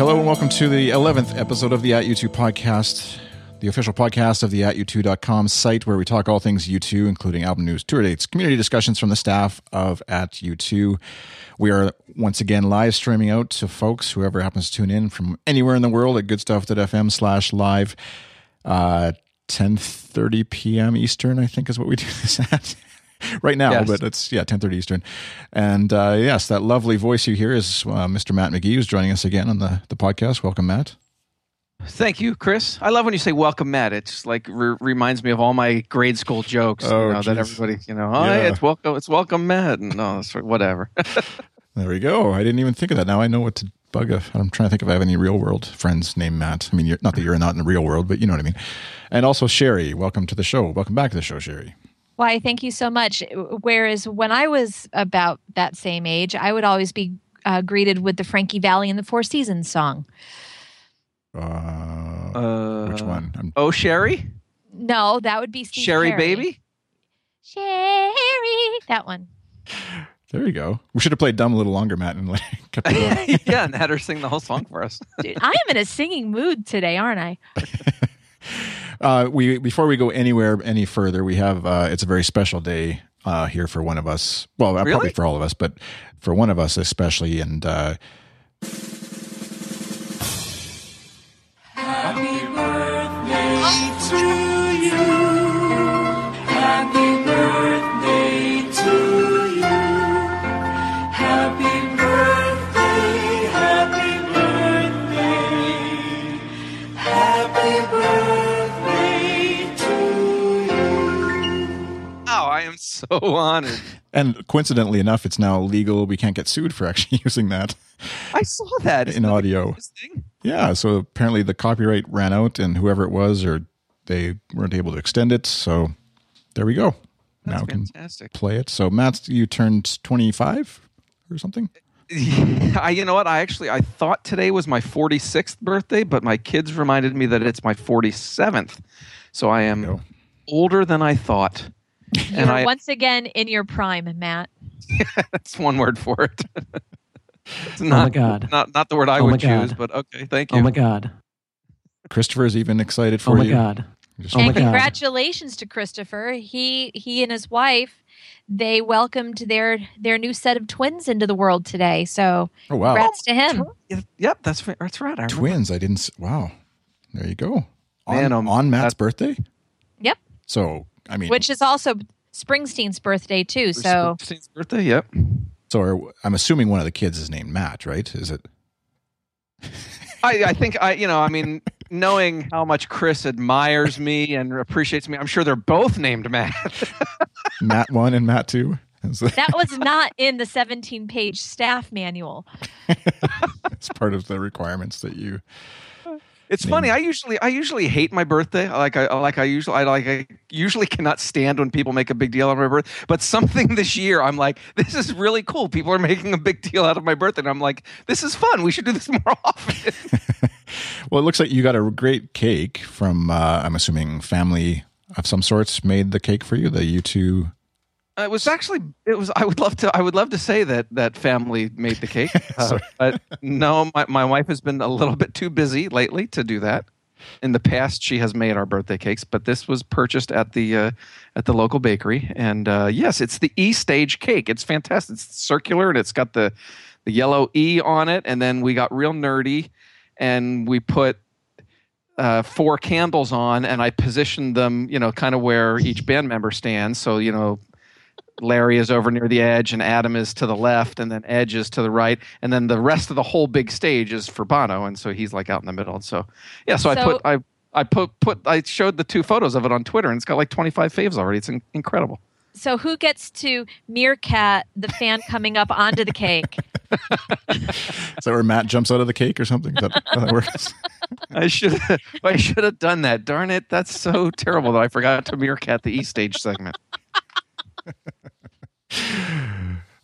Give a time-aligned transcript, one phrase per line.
[0.00, 3.18] Hello and welcome to the 11th episode of the At U2 podcast,
[3.60, 7.44] the official podcast of the at u2.com site where we talk all things U2, including
[7.44, 10.98] album news, tour dates, community discussions from the staff of At U2.
[11.58, 15.38] We are once again live streaming out to folks, whoever happens to tune in from
[15.46, 17.94] anywhere in the world at goodstuff.fm slash live.
[18.64, 19.12] Uh,
[19.48, 20.96] 10.30 p.m.
[20.96, 22.74] Eastern, I think is what we do this at.
[23.42, 23.88] right now, Yes.
[23.88, 25.02] but it's yeah, ten thirty Eastern.
[25.52, 28.32] And uh, yes, that lovely voice you hear is uh, Mr.
[28.32, 30.42] Matt McGee, who's joining us again on the the podcast.
[30.42, 30.96] Welcome, Matt.
[31.82, 32.78] Thank you, Chris.
[32.82, 35.80] I love when you say "welcome, Matt." It's like re- reminds me of all my
[35.88, 36.84] grade school jokes.
[36.84, 39.78] Oh, you know, that everybody, you know, oh, hey, it's welcome, it's welcome, Matt.
[39.78, 40.90] And no, it's whatever.
[41.76, 42.32] There we go.
[42.32, 43.06] I didn't even think of that.
[43.06, 44.10] Now I know what to bug.
[44.10, 46.68] If, I'm trying to think if I have any real world friends named Matt.
[46.72, 48.40] I mean, you're, not that you're not in the real world, but you know what
[48.40, 48.56] I mean.
[49.10, 50.64] And also Sherry, welcome to the show.
[50.64, 51.76] Welcome back to the show, Sherry.
[52.20, 53.22] Why, thank you so much.
[53.62, 57.14] Whereas when I was about that same age, I would always be
[57.46, 60.04] uh, greeted with the Frankie Valli and the Four Seasons song.
[61.34, 63.32] Uh, Uh, which one?
[63.38, 64.26] I'm, Oh, Sherry,
[64.70, 66.18] No, that would be Steve Sherry, Perry.
[66.36, 66.60] baby.
[67.42, 68.12] Sherry,
[68.88, 69.28] that one.
[70.30, 70.78] there you go.
[70.92, 73.38] We should have played dumb a little longer, Matt, and like, kept it going.
[73.46, 75.00] yeah, and had her sing the whole song for us.
[75.22, 77.38] Dude, I am in a singing mood today, aren't I?
[79.00, 82.60] Uh, we before we go anywhere any further, we have uh, it's a very special
[82.60, 84.46] day uh, here for one of us.
[84.58, 85.72] Well, uh, probably for all of us, but
[86.18, 87.40] for one of us especially.
[87.40, 87.94] And uh,
[113.00, 113.06] so
[113.36, 113.80] honored.
[114.12, 116.06] and coincidentally enough, it's now legal.
[116.06, 117.74] We can't get sued for actually using that
[118.34, 119.76] I saw that in audio.
[120.42, 123.66] Yeah, so apparently the copyright ran out, and whoever it was, or
[124.06, 125.46] they weren't able to extend it.
[125.46, 125.88] So
[126.54, 126.94] there we go.
[127.44, 128.32] That's now we can fantastic.
[128.32, 128.68] play it.
[128.68, 130.80] So Matt, you turned twenty five
[131.30, 131.70] or something.
[132.12, 133.26] I, you know what?
[133.26, 137.40] I actually I thought today was my 46th birthday, but my kids reminded me that
[137.40, 138.80] it's my 47th.
[139.30, 140.00] So I am
[140.48, 141.70] older than I thought.
[142.34, 144.50] And You're I once again in your prime, Matt.
[145.32, 146.40] that's one word for it.
[147.66, 148.48] it's Oh not, my God.
[148.50, 150.58] Not not the word I Oh would choose, but okay, thank you.
[150.58, 151.10] Oh my god.
[152.08, 153.34] Christopher is even excited for you.
[153.34, 153.52] Oh my you.
[153.52, 153.84] god.
[154.20, 154.60] Just- Oh my and God.
[154.62, 156.32] congratulations to Christopher.
[156.32, 158.04] He he and his wife
[158.48, 162.04] they welcomed their their new set of twins into the world today.
[162.04, 163.64] So oh wow, congrats to him.
[164.18, 165.18] Yep, that's fa- that's right.
[165.18, 165.34] I remember.
[165.34, 165.70] twins.
[165.70, 166.10] I didn't.
[166.18, 166.52] Wow,
[167.14, 167.64] there you go.
[168.06, 169.36] On, Man, um, on Matt's birthday.
[170.00, 170.18] Yep.
[170.46, 171.94] So I mean, Which is also
[172.44, 173.72] Springsteen's birthday too.
[173.72, 174.82] So Springsteen's birthday.
[174.82, 175.06] Yep.
[175.70, 178.12] so are, I'm assuming one of the kids is named Matt, right?
[178.14, 178.46] Is it?
[180.22, 184.52] I, I think I, you know, I mean, knowing how much Chris admires me and
[184.52, 186.54] appreciates me, I'm sure they're both named Matt.
[187.62, 188.78] Matt one and Matt two.
[189.02, 192.46] That- that was not in the 17 page staff manual.
[193.72, 195.40] It's part of the requirements that you.
[196.50, 196.90] It's funny.
[196.90, 198.68] I usually I usually hate my birthday.
[198.68, 202.14] Like I like I usually I like I usually cannot stand when people make a
[202.14, 202.90] big deal out of my birthday.
[203.06, 205.68] But something this year, I'm like, this is really cool.
[205.68, 208.34] People are making a big deal out of my birthday, and I'm like, this is
[208.34, 208.64] fun.
[208.64, 209.94] We should do this more often.
[211.10, 213.28] Well, it looks like you got a great cake from.
[213.28, 214.84] Uh, I'm assuming family
[215.16, 216.68] of some sorts made the cake for you.
[216.68, 217.50] The U two.
[218.20, 219.30] Uh, it was actually it was.
[219.34, 219.96] I would love to.
[219.96, 223.90] I would love to say that that family made the cake, uh, but no.
[223.94, 226.84] My my wife has been a little bit too busy lately to do that.
[227.42, 230.76] In the past, she has made our birthday cakes, but this was purchased at the
[230.76, 230.90] uh,
[231.34, 232.30] at the local bakery.
[232.36, 234.48] And uh, yes, it's the E stage cake.
[234.48, 235.14] It's fantastic.
[235.14, 236.52] It's circular and it's got the
[237.04, 238.24] the yellow E on it.
[238.26, 239.70] And then we got real nerdy,
[240.18, 241.18] and we put
[242.18, 246.28] uh, four candles on, and I positioned them, you know, kind of where each band
[246.28, 246.98] member stands.
[246.98, 247.58] So you know,
[248.40, 251.54] Larry is over near the edge, and Adam is to the left, and then Edge
[251.54, 254.44] is to the right, and then the rest of the whole big stage is for
[254.44, 255.94] Bono, and so he's like out in the middle.
[255.94, 256.26] And so,
[256.66, 257.38] yeah, so, I put I
[257.72, 260.36] I put put I showed the two photos of it on Twitter, and it's got
[260.36, 261.38] like 25 faves already.
[261.38, 262.18] It's in- incredible.
[262.52, 266.56] So who gets to meerkat the fan coming up onto the cake?
[267.48, 269.76] Is that where Matt jumps out of the cake or something?
[269.76, 270.74] Is that how that works?
[271.30, 271.78] I should
[272.24, 273.24] I should have done that.
[273.24, 276.76] Darn it, that's so terrible that I forgot to meerkat the E stage segment.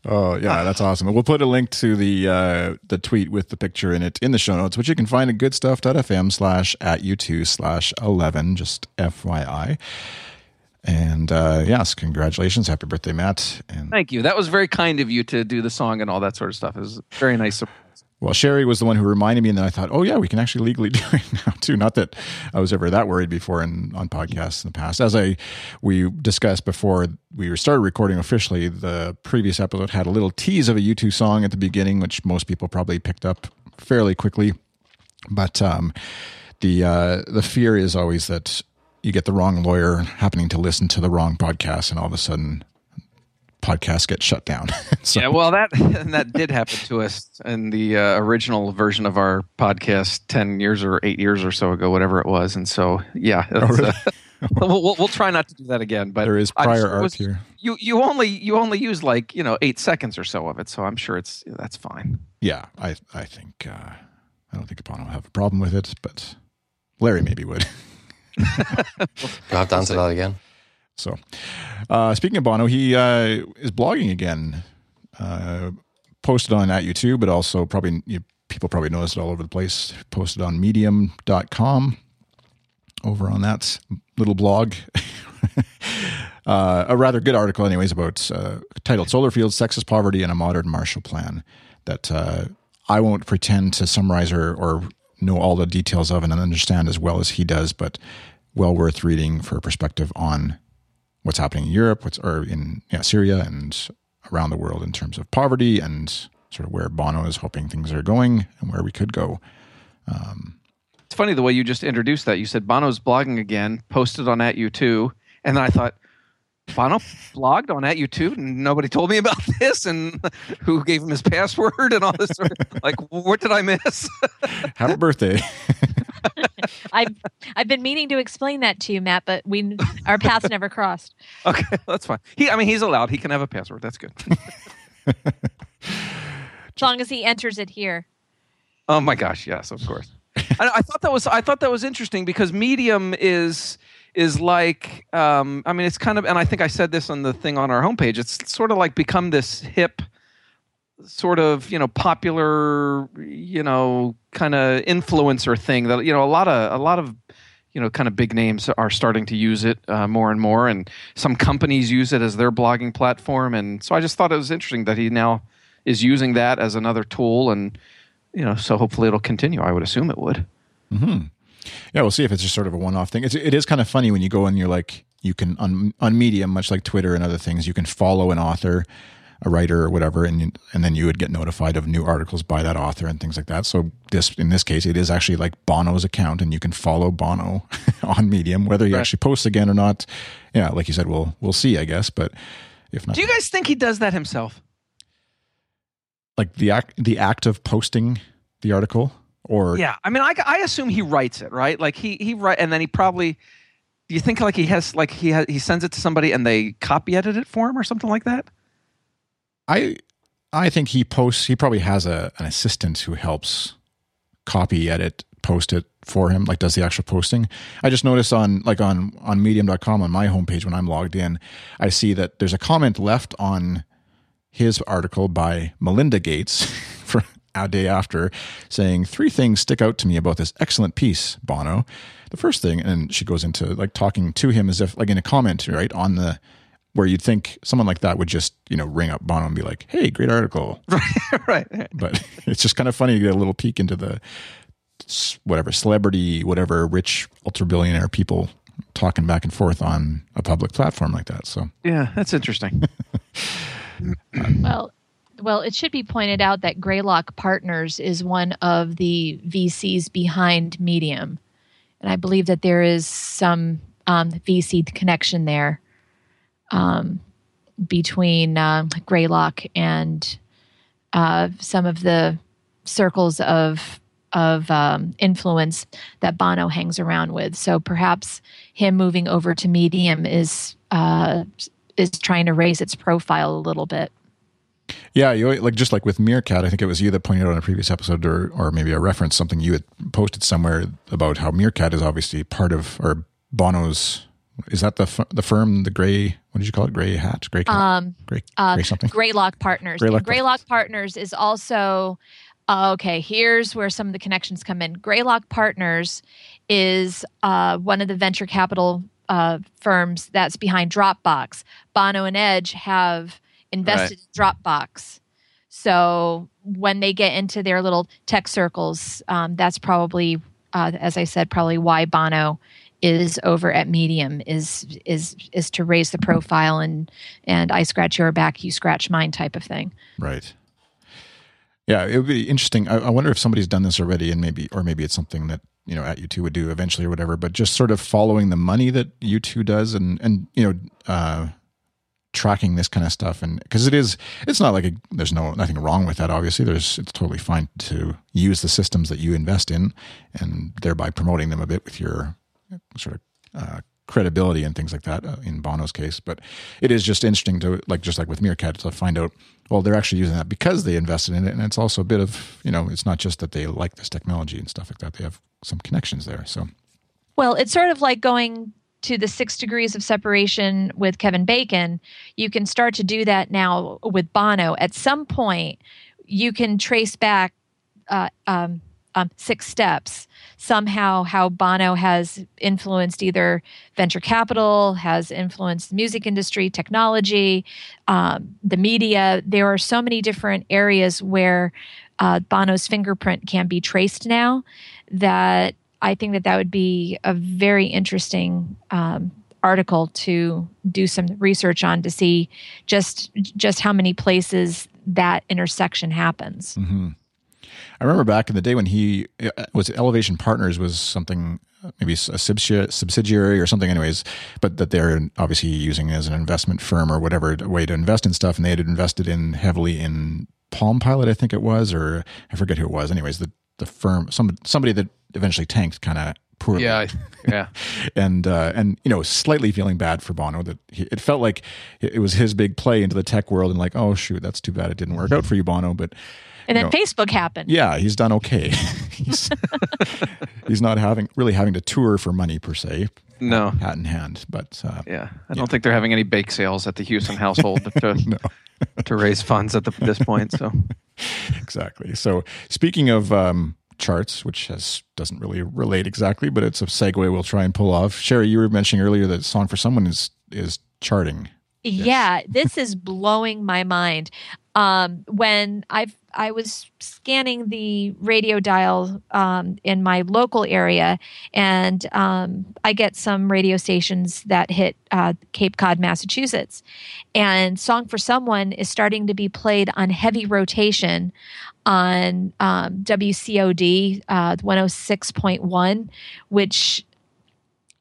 [0.08, 1.12] Oh yeah, that's awesome.
[1.12, 4.30] We'll put a link to the uh, the tweet with the picture in it in
[4.30, 8.86] the show notes, which you can find at goodstuff.fm slash at u2 slash eleven, just
[8.96, 9.78] FYI.
[10.84, 13.60] And uh, yes, congratulations, happy birthday, Matt.
[13.68, 14.22] And Thank you.
[14.22, 16.56] That was very kind of you to do the song and all that sort of
[16.56, 16.76] stuff.
[16.76, 17.64] It was very nice.
[18.26, 20.26] Well, Sherry was the one who reminded me, and then I thought, oh yeah, we
[20.26, 21.76] can actually legally do it now too.
[21.76, 22.16] Not that
[22.52, 25.00] I was ever that worried before in on podcasts in the past.
[25.00, 25.36] As I
[25.80, 27.06] we discussed before
[27.36, 31.44] we started recording officially, the previous episode had a little tease of a U2 song
[31.44, 33.46] at the beginning, which most people probably picked up
[33.78, 34.54] fairly quickly.
[35.30, 35.92] But um,
[36.62, 38.60] the uh, the fear is always that
[39.04, 42.12] you get the wrong lawyer happening to listen to the wrong podcast, and all of
[42.12, 42.64] a sudden
[43.66, 44.68] podcast get shut down.
[45.02, 45.70] so, yeah, well, that
[46.10, 50.84] that did happen to us in the uh, original version of our podcast ten years
[50.84, 52.54] or eight years or so ago, whatever it was.
[52.54, 53.88] And so, yeah, oh, really?
[53.88, 54.10] uh,
[54.60, 56.12] we'll, we'll, we'll try not to do that again.
[56.12, 57.40] But there is prior art here.
[57.58, 60.68] You you only you only use like you know eight seconds or so of it,
[60.68, 62.20] so I'm sure it's that's fine.
[62.40, 63.90] Yeah, I I think uh,
[64.52, 66.36] I don't think Bono will have a problem with it, but
[67.00, 67.66] Larry maybe would.
[68.38, 68.46] You'll
[69.50, 70.36] have to answer that again.
[70.96, 71.16] So,
[71.90, 74.62] uh, speaking of Bono, he uh, is blogging again.
[75.18, 75.72] Uh,
[76.22, 79.48] posted on at U2, but also probably you, people probably noticed it all over the
[79.48, 79.92] place.
[80.10, 81.96] Posted on Medium.com
[83.04, 83.78] over on that
[84.18, 84.74] little blog.
[86.46, 90.34] Uh, a rather good article, anyways, about uh, titled "Solar Fields, Sexist Poverty, and a
[90.34, 91.42] Modern Marshall Plan."
[91.86, 92.44] That uh,
[92.88, 94.88] I won't pretend to summarize or, or
[95.20, 97.98] know all the details of and understand as well as he does, but
[98.54, 100.58] well worth reading for a perspective on
[101.26, 103.88] what's happening in Europe, what's or in yeah, Syria and
[104.32, 106.08] around the world in terms of poverty and
[106.50, 109.40] sort of where Bono is hoping things are going and where we could go.
[110.06, 110.58] Um,
[111.04, 112.38] it's funny the way you just introduced that.
[112.38, 115.10] You said Bono's blogging again, posted on at U2,
[115.44, 115.94] and then I thought
[116.74, 116.98] Bono
[117.34, 120.20] blogged on at U2, and nobody told me about this, and
[120.62, 122.30] who gave him his password and all this.
[122.30, 124.08] Sort of, like, what did I miss?
[124.76, 125.40] Happy birthday!
[126.92, 127.14] I've
[127.56, 129.76] I've been meaning to explain that to you, Matt, but we
[130.06, 131.14] our paths never crossed.
[131.46, 132.18] Okay, that's fine.
[132.36, 133.10] He, I mean, he's allowed.
[133.10, 133.82] He can have a password.
[133.82, 134.12] That's good.
[135.06, 138.06] as long as he enters it here.
[138.88, 139.46] Oh my gosh!
[139.46, 140.10] Yes, of course.
[140.36, 143.78] I, I thought that was I thought that was interesting because Medium is
[144.14, 147.22] is like um, I mean it's kind of and I think I said this on
[147.22, 148.18] the thing on our homepage.
[148.18, 150.02] It's sort of like become this hip
[151.04, 156.26] sort of you know popular you know kind of influencer thing that you know a
[156.26, 157.14] lot of a lot of
[157.72, 160.68] you know kind of big names are starting to use it uh, more and more
[160.68, 164.36] and some companies use it as their blogging platform and so i just thought it
[164.36, 165.42] was interesting that he now
[165.86, 167.78] is using that as another tool and
[168.34, 169.62] you know so hopefully it'll continue.
[169.62, 170.44] I would assume it would.
[170.92, 171.26] Mm-hmm.
[171.94, 173.24] yeah we'll see if it's just sort of a one-off thing.
[173.24, 175.94] It's, it is kind of funny when you go and you're like you can on,
[175.98, 178.84] on medium much like twitter and other things you can follow an author
[179.44, 182.62] a writer or whatever, and and then you would get notified of new articles by
[182.62, 183.66] that author and things like that.
[183.66, 187.10] So this in this case, it is actually like Bono's account, and you can follow
[187.10, 187.66] Bono
[188.02, 189.00] on Medium, whether he right.
[189.00, 190.06] actually posts again or not.
[190.54, 192.08] Yeah, like you said, we'll we'll see, I guess.
[192.10, 192.32] But
[192.92, 194.62] if not, do you guys think he does that himself?
[196.38, 198.20] Like the act the act of posting
[198.62, 199.12] the article,
[199.44, 201.78] or yeah, I mean, I I assume he writes it right.
[201.78, 203.38] Like he he write, and then he probably.
[204.08, 206.46] Do you think like he has like he has, he sends it to somebody and
[206.46, 208.46] they copy edit it for him or something like that?
[209.68, 209.96] I
[210.52, 211.46] I think he posts.
[211.46, 213.74] He probably has a an assistant who helps
[214.44, 216.44] copy edit, post it for him.
[216.44, 217.48] Like does the actual posting.
[217.82, 221.38] I just noticed on like on on Medium.com on my homepage when I'm logged in,
[221.80, 223.84] I see that there's a comment left on
[224.50, 226.64] his article by Melinda Gates
[227.04, 227.22] for
[227.54, 228.30] a day after
[228.68, 231.84] saying three things stick out to me about this excellent piece, Bono.
[232.30, 235.18] The first thing, and she goes into like talking to him as if like in
[235.18, 236.38] a comment, right, on the
[236.96, 239.62] where you'd think someone like that would just you know ring up Bono and be
[239.62, 240.82] like, "Hey, great article,"
[241.46, 241.66] right?
[241.70, 241.88] Right.
[241.92, 244.20] But it's just kind of funny to get a little peek into the
[245.44, 248.48] whatever celebrity, whatever rich ultra billionaire people
[248.94, 251.46] talking back and forth on a public platform like that.
[251.46, 252.82] So yeah, that's interesting.
[254.60, 254.90] well,
[255.42, 260.80] well, it should be pointed out that Greylock Partners is one of the VCs behind
[260.80, 261.38] Medium,
[262.00, 265.80] and I believe that there is some um, VC connection there
[266.70, 267.20] um,
[267.86, 270.38] between uh, Greylock and
[271.12, 272.38] uh, some of the
[272.84, 274.00] circles of
[274.32, 275.86] of um, influence
[276.20, 277.54] that Bono hangs around with.
[277.56, 278.42] So perhaps
[278.74, 281.44] him moving over to Medium is uh,
[281.96, 284.12] is trying to raise its profile a little bit.
[285.14, 287.52] Yeah, you like just like with Meerkat, I think it was you that pointed out
[287.52, 291.38] on a previous episode, or or maybe a reference something you had posted somewhere about
[291.38, 294.25] how Meerkat is obviously part of or Bono's
[294.68, 296.36] is that the the firm, the gray?
[296.50, 296.92] What did you call it?
[296.92, 299.10] Gray hat, gray, um, gray, uh, gray something.
[299.10, 300.00] Greylock Partners.
[300.00, 302.18] Greylock, Greylock Partners is also
[302.68, 303.20] uh, okay.
[303.20, 304.94] Here's where some of the connections come in.
[304.94, 306.22] Greylock Partners
[306.68, 311.62] is uh, one of the venture capital uh, firms that's behind Dropbox.
[311.94, 313.40] Bono and Edge have
[313.72, 314.54] invested right.
[314.54, 315.20] in Dropbox.
[315.68, 320.40] So when they get into their little tech circles, um, that's probably,
[320.72, 322.58] uh, as I said, probably why Bono
[323.06, 327.10] is over at Medium is is is to raise the profile and
[327.44, 329.92] and I scratch your back, you scratch mine type of thing.
[330.18, 330.52] Right.
[331.86, 332.88] Yeah, it would be interesting.
[332.88, 335.60] I, I wonder if somebody's done this already, and maybe, or maybe it's something that
[335.86, 337.36] you know at U2 would do eventually or whatever.
[337.36, 341.48] But just sort of following the money that U2 does, and and you know, uh,
[342.32, 344.16] tracking this kind of stuff, and because it is,
[344.48, 346.28] it's not like a, there's no nothing wrong with that.
[346.28, 349.94] Obviously, there's it's totally fine to use the systems that you invest in,
[350.34, 352.34] and thereby promoting them a bit with your
[352.96, 353.20] sort of
[353.54, 356.20] uh, credibility and things like that uh, in Bono's case.
[356.20, 356.40] But
[356.80, 359.32] it is just interesting to like just like with Meerkat to find out
[359.68, 362.20] well they're actually using that because they invested in it, and it's also a bit
[362.20, 365.14] of you know it's not just that they like this technology and stuff like that.
[365.14, 366.44] They have some connections there.
[366.46, 366.68] So
[367.36, 372.00] well, it's sort of like going to the six degrees of separation with Kevin Bacon.
[372.36, 374.74] You can start to do that now with Bono.
[374.78, 375.80] At some point,
[376.24, 377.52] you can trace back
[378.08, 378.80] uh, um,
[379.14, 383.62] um, six steps somehow how Bono has influenced either
[383.96, 387.64] venture capital, has influenced the music industry, technology,
[388.08, 389.42] um, the media.
[389.46, 391.72] There are so many different areas where
[392.18, 394.64] uh, Bono's fingerprint can be traced now
[395.10, 399.30] that I think that that would be a very interesting um,
[399.62, 402.48] article to do some research on to see
[402.86, 406.76] just just how many places that intersection happens.
[406.76, 407.08] Mm-hmm.
[408.00, 411.60] I remember back in the day when he uh, was Elevation Partners was something
[412.00, 414.24] maybe a subsidiary or something anyways
[414.60, 418.32] but that they're obviously using as an investment firm or whatever way to invest in
[418.32, 422.24] stuff and they had invested in heavily in palm pilot i think it was or
[422.50, 423.12] i forget who it was.
[423.12, 426.84] Anyways the the firm some somebody that eventually tanked kind of poorly.
[426.84, 427.06] Yeah
[427.48, 427.68] yeah.
[428.14, 431.62] And uh, and you know slightly feeling bad for bono that he, it felt like
[432.00, 434.72] it was his big play into the tech world and like oh shoot that's too
[434.72, 436.14] bad it didn't work out for you bono but
[436.68, 437.70] and then know, Facebook happened.
[437.70, 438.70] Yeah, he's done okay.
[439.10, 439.50] he's,
[440.68, 443.08] he's not having really having to tour for money per se.
[443.40, 444.44] No, hat in hand.
[444.48, 447.84] But uh, yeah, I don't think they're having any bake sales at the Hewson household
[448.00, 448.38] to no.
[449.04, 450.52] to raise funds at the, this point.
[450.52, 450.72] So
[451.56, 452.14] exactly.
[452.14, 457.16] So speaking of um, charts, which has doesn't really relate exactly, but it's a segue
[457.16, 458.14] we'll try and pull off.
[458.14, 461.48] Sherry, you were mentioning earlier that "Song for Someone" is is charting.
[461.82, 464.30] Yeah, this is blowing my mind.
[464.76, 471.18] Um, when I've I was scanning the radio dial um, in my local area,
[471.54, 476.82] and um, I get some radio stations that hit uh, Cape Cod, Massachusetts.
[477.34, 481.32] And "Song for Someone" is starting to be played on heavy rotation
[481.86, 486.08] on um, WCOD uh, 106.1,
[486.50, 487.05] which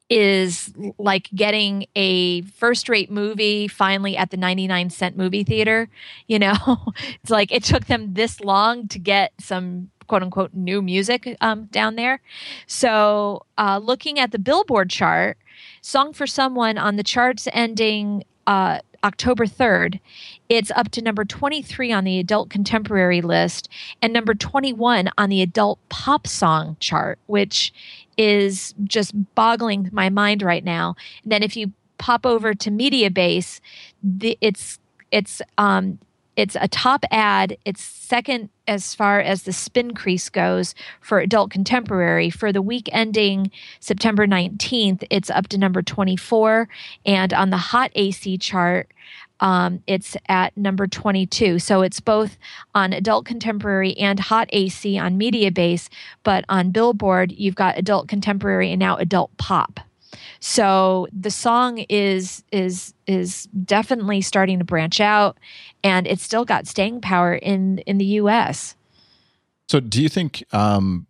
[0.08, 5.88] is like getting a first rate movie finally at the 99 cent movie theater.
[6.26, 6.56] You know,
[7.22, 11.64] it's like it took them this long to get some quote unquote new music um,
[11.66, 12.20] down there.
[12.66, 15.38] So, uh, looking at the Billboard chart,
[15.80, 20.00] Song for Someone on the charts ending uh, October 3rd,
[20.48, 23.68] it's up to number 23 on the adult contemporary list
[24.02, 27.72] and number 21 on the adult pop song chart, which
[28.16, 30.96] is just boggling my mind right now.
[31.22, 33.60] And then if you pop over to Mediabase,
[34.02, 34.78] the, it's
[35.10, 35.98] it's um,
[36.36, 37.56] it's a top ad.
[37.64, 42.28] It's second as far as the spin crease goes for adult contemporary.
[42.28, 46.68] For the week ending September 19th, it's up to number 24.
[47.06, 48.92] And on the hot AC chart,
[49.40, 51.58] um, it's at number 22.
[51.58, 52.36] So it's both
[52.74, 55.88] on adult contemporary and hot AC on Mediabase,
[56.22, 59.80] but on Billboard, you've got adult contemporary and now adult pop.
[60.40, 65.38] So the song is is is definitely starting to branch out,
[65.82, 68.76] and it's still got staying power in in the U.S.
[69.68, 71.06] So do you think um,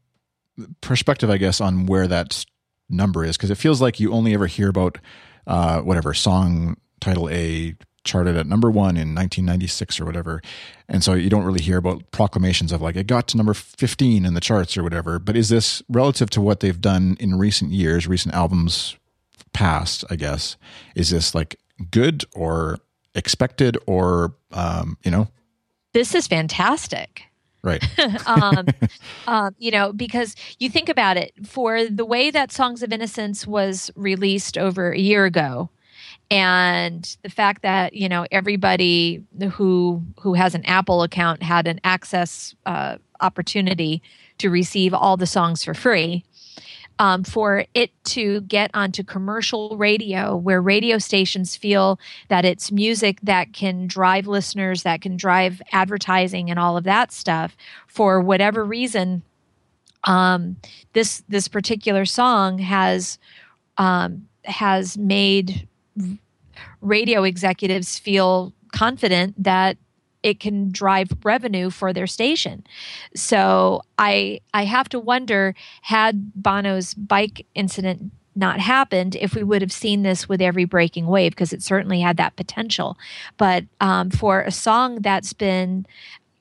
[0.81, 2.45] perspective, I guess, on where that
[2.89, 3.37] number is?
[3.37, 4.99] Because it feels like you only ever hear about
[5.47, 7.75] uh, whatever song title A
[8.07, 10.41] charted at number one in 1996 or whatever.
[10.89, 14.25] And so you don't really hear about proclamations of like it got to number 15
[14.25, 15.19] in the charts or whatever.
[15.19, 18.97] But is this relative to what they've done in recent years, recent albums
[19.53, 20.57] past, I guess?
[20.95, 21.59] Is this like
[21.91, 22.79] good or
[23.15, 25.29] expected or, um, you know?
[25.93, 27.25] This is fantastic.
[27.63, 27.85] Right.
[28.29, 28.67] um,
[29.27, 33.45] um, you know, because you think about it, for the way that Songs of Innocence
[33.45, 35.69] was released over a year ago,
[36.31, 41.81] and the fact that you know everybody who who has an Apple account had an
[41.85, 44.03] access uh, opportunity
[44.39, 46.25] to receive all the songs for free
[46.99, 53.19] um, for it to get onto commercial radio, where radio stations feel that it's music
[53.23, 57.57] that can drive listeners, that can drive advertising, and all of that stuff,
[57.87, 59.23] for whatever reason,
[60.05, 60.57] um,
[60.95, 63.19] this this particular song has
[63.77, 65.69] um, has made
[66.81, 69.77] radio executives feel confident that
[70.23, 72.65] it can drive revenue for their station.
[73.15, 79.63] So I I have to wonder had Bono's bike incident not happened if we would
[79.63, 82.99] have seen this with every breaking wave because it certainly had that potential.
[83.39, 85.87] But um, for a song that's been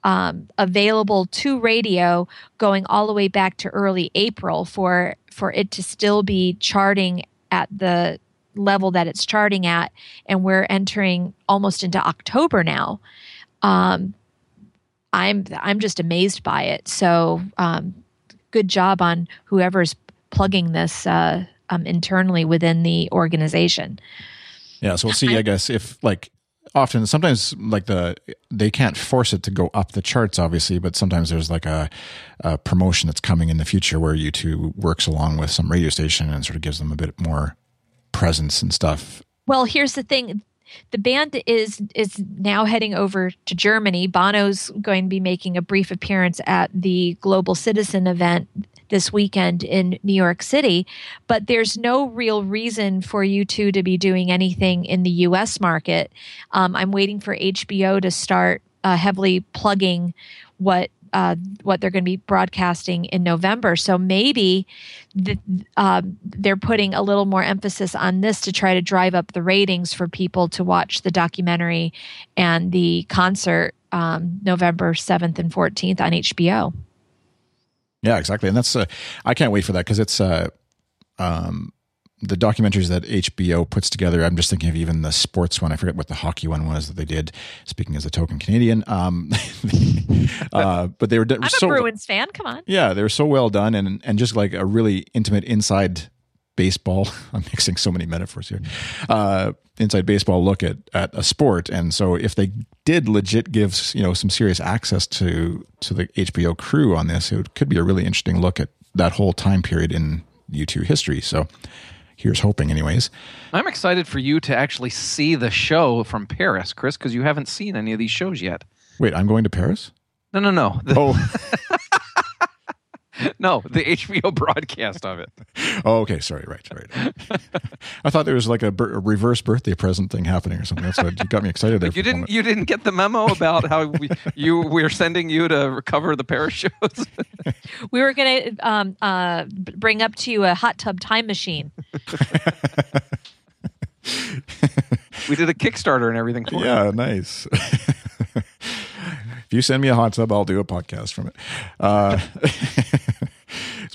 [0.04, 5.72] um, available to radio going all the way back to early April for for it
[5.72, 8.20] to still be charting at the
[8.56, 9.92] level that it's charting at,
[10.26, 13.00] and we're entering almost into October now.
[13.62, 14.14] Um,
[15.14, 16.88] I'm I'm just amazed by it.
[16.88, 17.94] So um,
[18.52, 19.96] good job on whoever's
[20.30, 24.00] plugging this uh, um, internally within the organization.
[24.82, 25.36] Yeah, so we'll see.
[25.36, 26.32] I, I guess if like
[26.76, 28.16] often sometimes like the
[28.52, 31.90] they can't force it to go up the charts obviously but sometimes there's like a,
[32.42, 36.30] a, promotion that's coming in the future where U2 works along with some radio station
[36.30, 37.56] and sort of gives them a bit more
[38.16, 39.22] presence and stuff.
[39.46, 40.42] Well, here's the thing.
[40.92, 44.08] The band is is now heading over to Germany.
[44.08, 48.48] Bono's going to be making a brief appearance at the Global Citizen event
[48.90, 50.86] this weekend in New York City,
[51.28, 56.12] but there's no real reason for U2 to be doing anything in the US market.
[56.52, 60.14] Um, I'm waiting for HBO to start uh, heavily plugging
[60.58, 63.78] what uh, what they're going to be broadcasting in November.
[63.78, 64.68] So maybe
[65.16, 65.40] the,
[65.78, 69.42] uh, they're putting a little more emphasis on this to try to drive up the
[69.42, 71.94] ratings for people to watch the documentary
[72.36, 76.74] and the concert um, November 7th and 14th on HBO.
[78.02, 78.50] Yeah, exactly.
[78.50, 78.84] And that's, uh,
[79.24, 80.50] I can't wait for that because it's, uh,
[81.18, 81.72] um,
[82.28, 85.72] the documentaries that HBO puts together, I'm just thinking of even the sports one.
[85.72, 87.32] I forget what the hockey one was that they did.
[87.66, 89.32] Speaking as a token Canadian, um,
[90.54, 91.26] uh, but they were.
[91.30, 92.28] I'm so, a Bruins fan.
[92.34, 92.64] Come on.
[92.66, 96.10] Yeah, they were so well done and and just like a really intimate inside
[96.56, 97.08] baseball.
[97.34, 98.62] I'm mixing so many metaphors here.
[99.10, 102.52] Uh, inside baseball look at at a sport, and so if they
[102.86, 107.32] did legit give you know some serious access to to the HBO crew on this,
[107.32, 111.22] it could be a really interesting look at that whole time period in U2 history.
[111.22, 111.48] So
[112.16, 113.10] here's hoping, anyways.
[113.54, 117.48] I'm excited for you to actually see the show from Paris, Chris, because you haven't
[117.48, 118.64] seen any of these shows yet.
[119.00, 119.92] Wait, I'm going to Paris?
[120.34, 120.82] No, no, no.
[120.84, 121.75] The, oh.
[123.40, 125.30] no, the HBO broadcast of it.
[125.84, 126.20] Oh, okay.
[126.20, 126.44] Sorry.
[126.48, 126.68] Right.
[126.74, 127.12] Right.
[128.06, 130.86] I thought there was like a, a, reverse birthday present thing happening or something.
[130.86, 131.92] That's what you got me excited there.
[131.92, 132.30] you didn't.
[132.30, 136.24] You didn't get the memo about how we, you we're sending you to recover the
[136.24, 137.06] Paris shows.
[137.92, 141.72] we were going to um, uh, bring up to you a hot tub time machine.
[145.30, 146.66] we did a Kickstarter and everything for it.
[146.66, 146.96] yeah, it.
[146.96, 147.48] nice
[149.46, 151.36] if you send me a hot tub, I'll do a podcast from it.
[151.80, 152.20] Uh,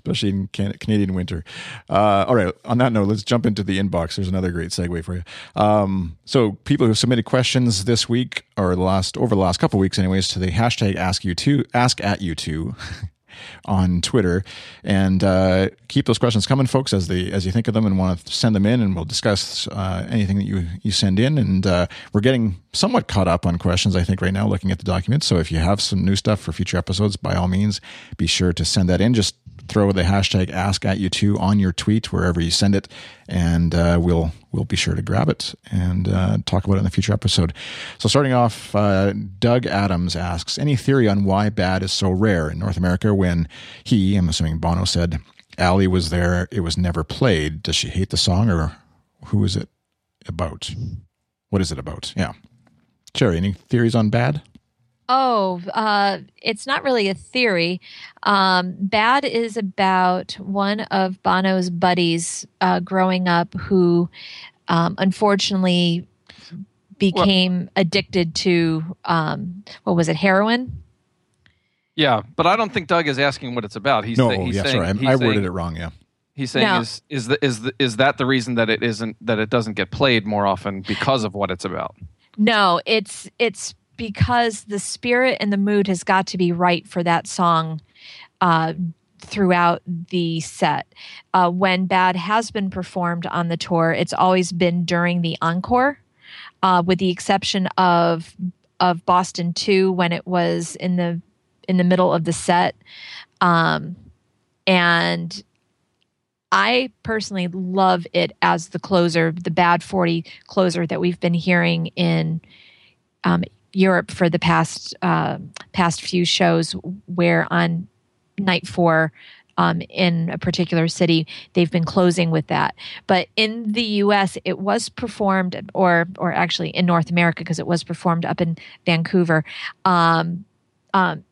[0.01, 1.45] especially in can- Canadian winter.
[1.89, 2.55] Uh, all right.
[2.65, 4.17] On that note, let's jump into the inbox.
[4.17, 5.23] There's another great segue for you.
[5.57, 9.79] Um, so, people who submitted questions this week or the last over the last couple
[9.79, 12.75] weeks, anyways, to the hashtag ask you to ask at U2,
[13.65, 14.45] on Twitter,
[14.85, 17.99] and uh, keep those questions coming, folks, as they as you think of them and
[17.99, 21.39] want to send them in, and we'll discuss uh, anything that you you send in.
[21.39, 24.79] And uh, we're getting somewhat caught up on questions, I think, right now, looking at
[24.79, 25.27] the documents.
[25.27, 27.81] So if you have some new stuff for future episodes, by all means,
[28.17, 29.15] be sure to send that in.
[29.15, 29.37] Just
[29.71, 32.89] throw the hashtag ask at U2 on your tweet wherever you send it
[33.29, 36.85] and uh, we'll we'll be sure to grab it and uh, talk about it in
[36.85, 37.55] the future episode.
[37.99, 42.51] So starting off uh, doug adams asks any theory on why bad is so rare
[42.51, 43.49] in north america when
[43.85, 45.21] he i'm assuming bono said
[45.59, 47.63] ali was there it was never played?
[47.63, 48.77] Does she hate the song or
[49.27, 49.69] who is it
[50.27, 50.75] about?
[51.51, 52.13] What is it about?
[52.17, 52.33] Yeah.
[53.15, 54.43] Sherry, any theories on bad
[55.13, 57.81] Oh, uh, it's not really a theory.
[58.23, 64.09] Um, Bad is about one of Bono's buddies uh, growing up who
[64.69, 66.07] um, unfortunately
[66.97, 70.81] became well, addicted to, um, what was it, heroin?
[71.97, 74.05] Yeah, but I don't think Doug is asking what it's about.
[74.05, 75.75] He's no, he's yeah, saying, sorry, I, I worded it wrong.
[75.75, 75.91] Yeah,
[76.35, 76.81] he's saying no.
[76.83, 79.75] is is the, is the, is that the reason that it isn't that it doesn't
[79.75, 81.97] get played more often because of what it's about?
[82.39, 87.03] No, it's it's because the spirit and the mood has got to be right for
[87.03, 87.83] that song
[88.41, 88.73] uh,
[89.19, 90.87] throughout the set.
[91.35, 96.01] Uh, when Bad has been performed on the tour, it's always been during the encore,
[96.63, 98.35] uh, with the exception of
[98.81, 101.21] of Boston Two when it was in the
[101.69, 102.77] in the middle of the set,
[103.43, 103.97] um,
[104.67, 105.45] and
[106.51, 111.89] I personally love it as the closer, the bad 40 closer that we've been hearing
[111.89, 112.41] in
[113.25, 115.39] um, Europe for the past uh,
[115.73, 116.73] past few shows,
[117.07, 117.87] where on
[118.39, 119.13] night four
[119.59, 122.75] um, in a particular city, they've been closing with that.
[123.07, 127.67] But in the U.S., it was performed, or or actually in North America, because it
[127.67, 128.57] was performed up in
[128.87, 129.45] Vancouver.
[129.85, 130.45] Um,
[130.95, 131.25] um,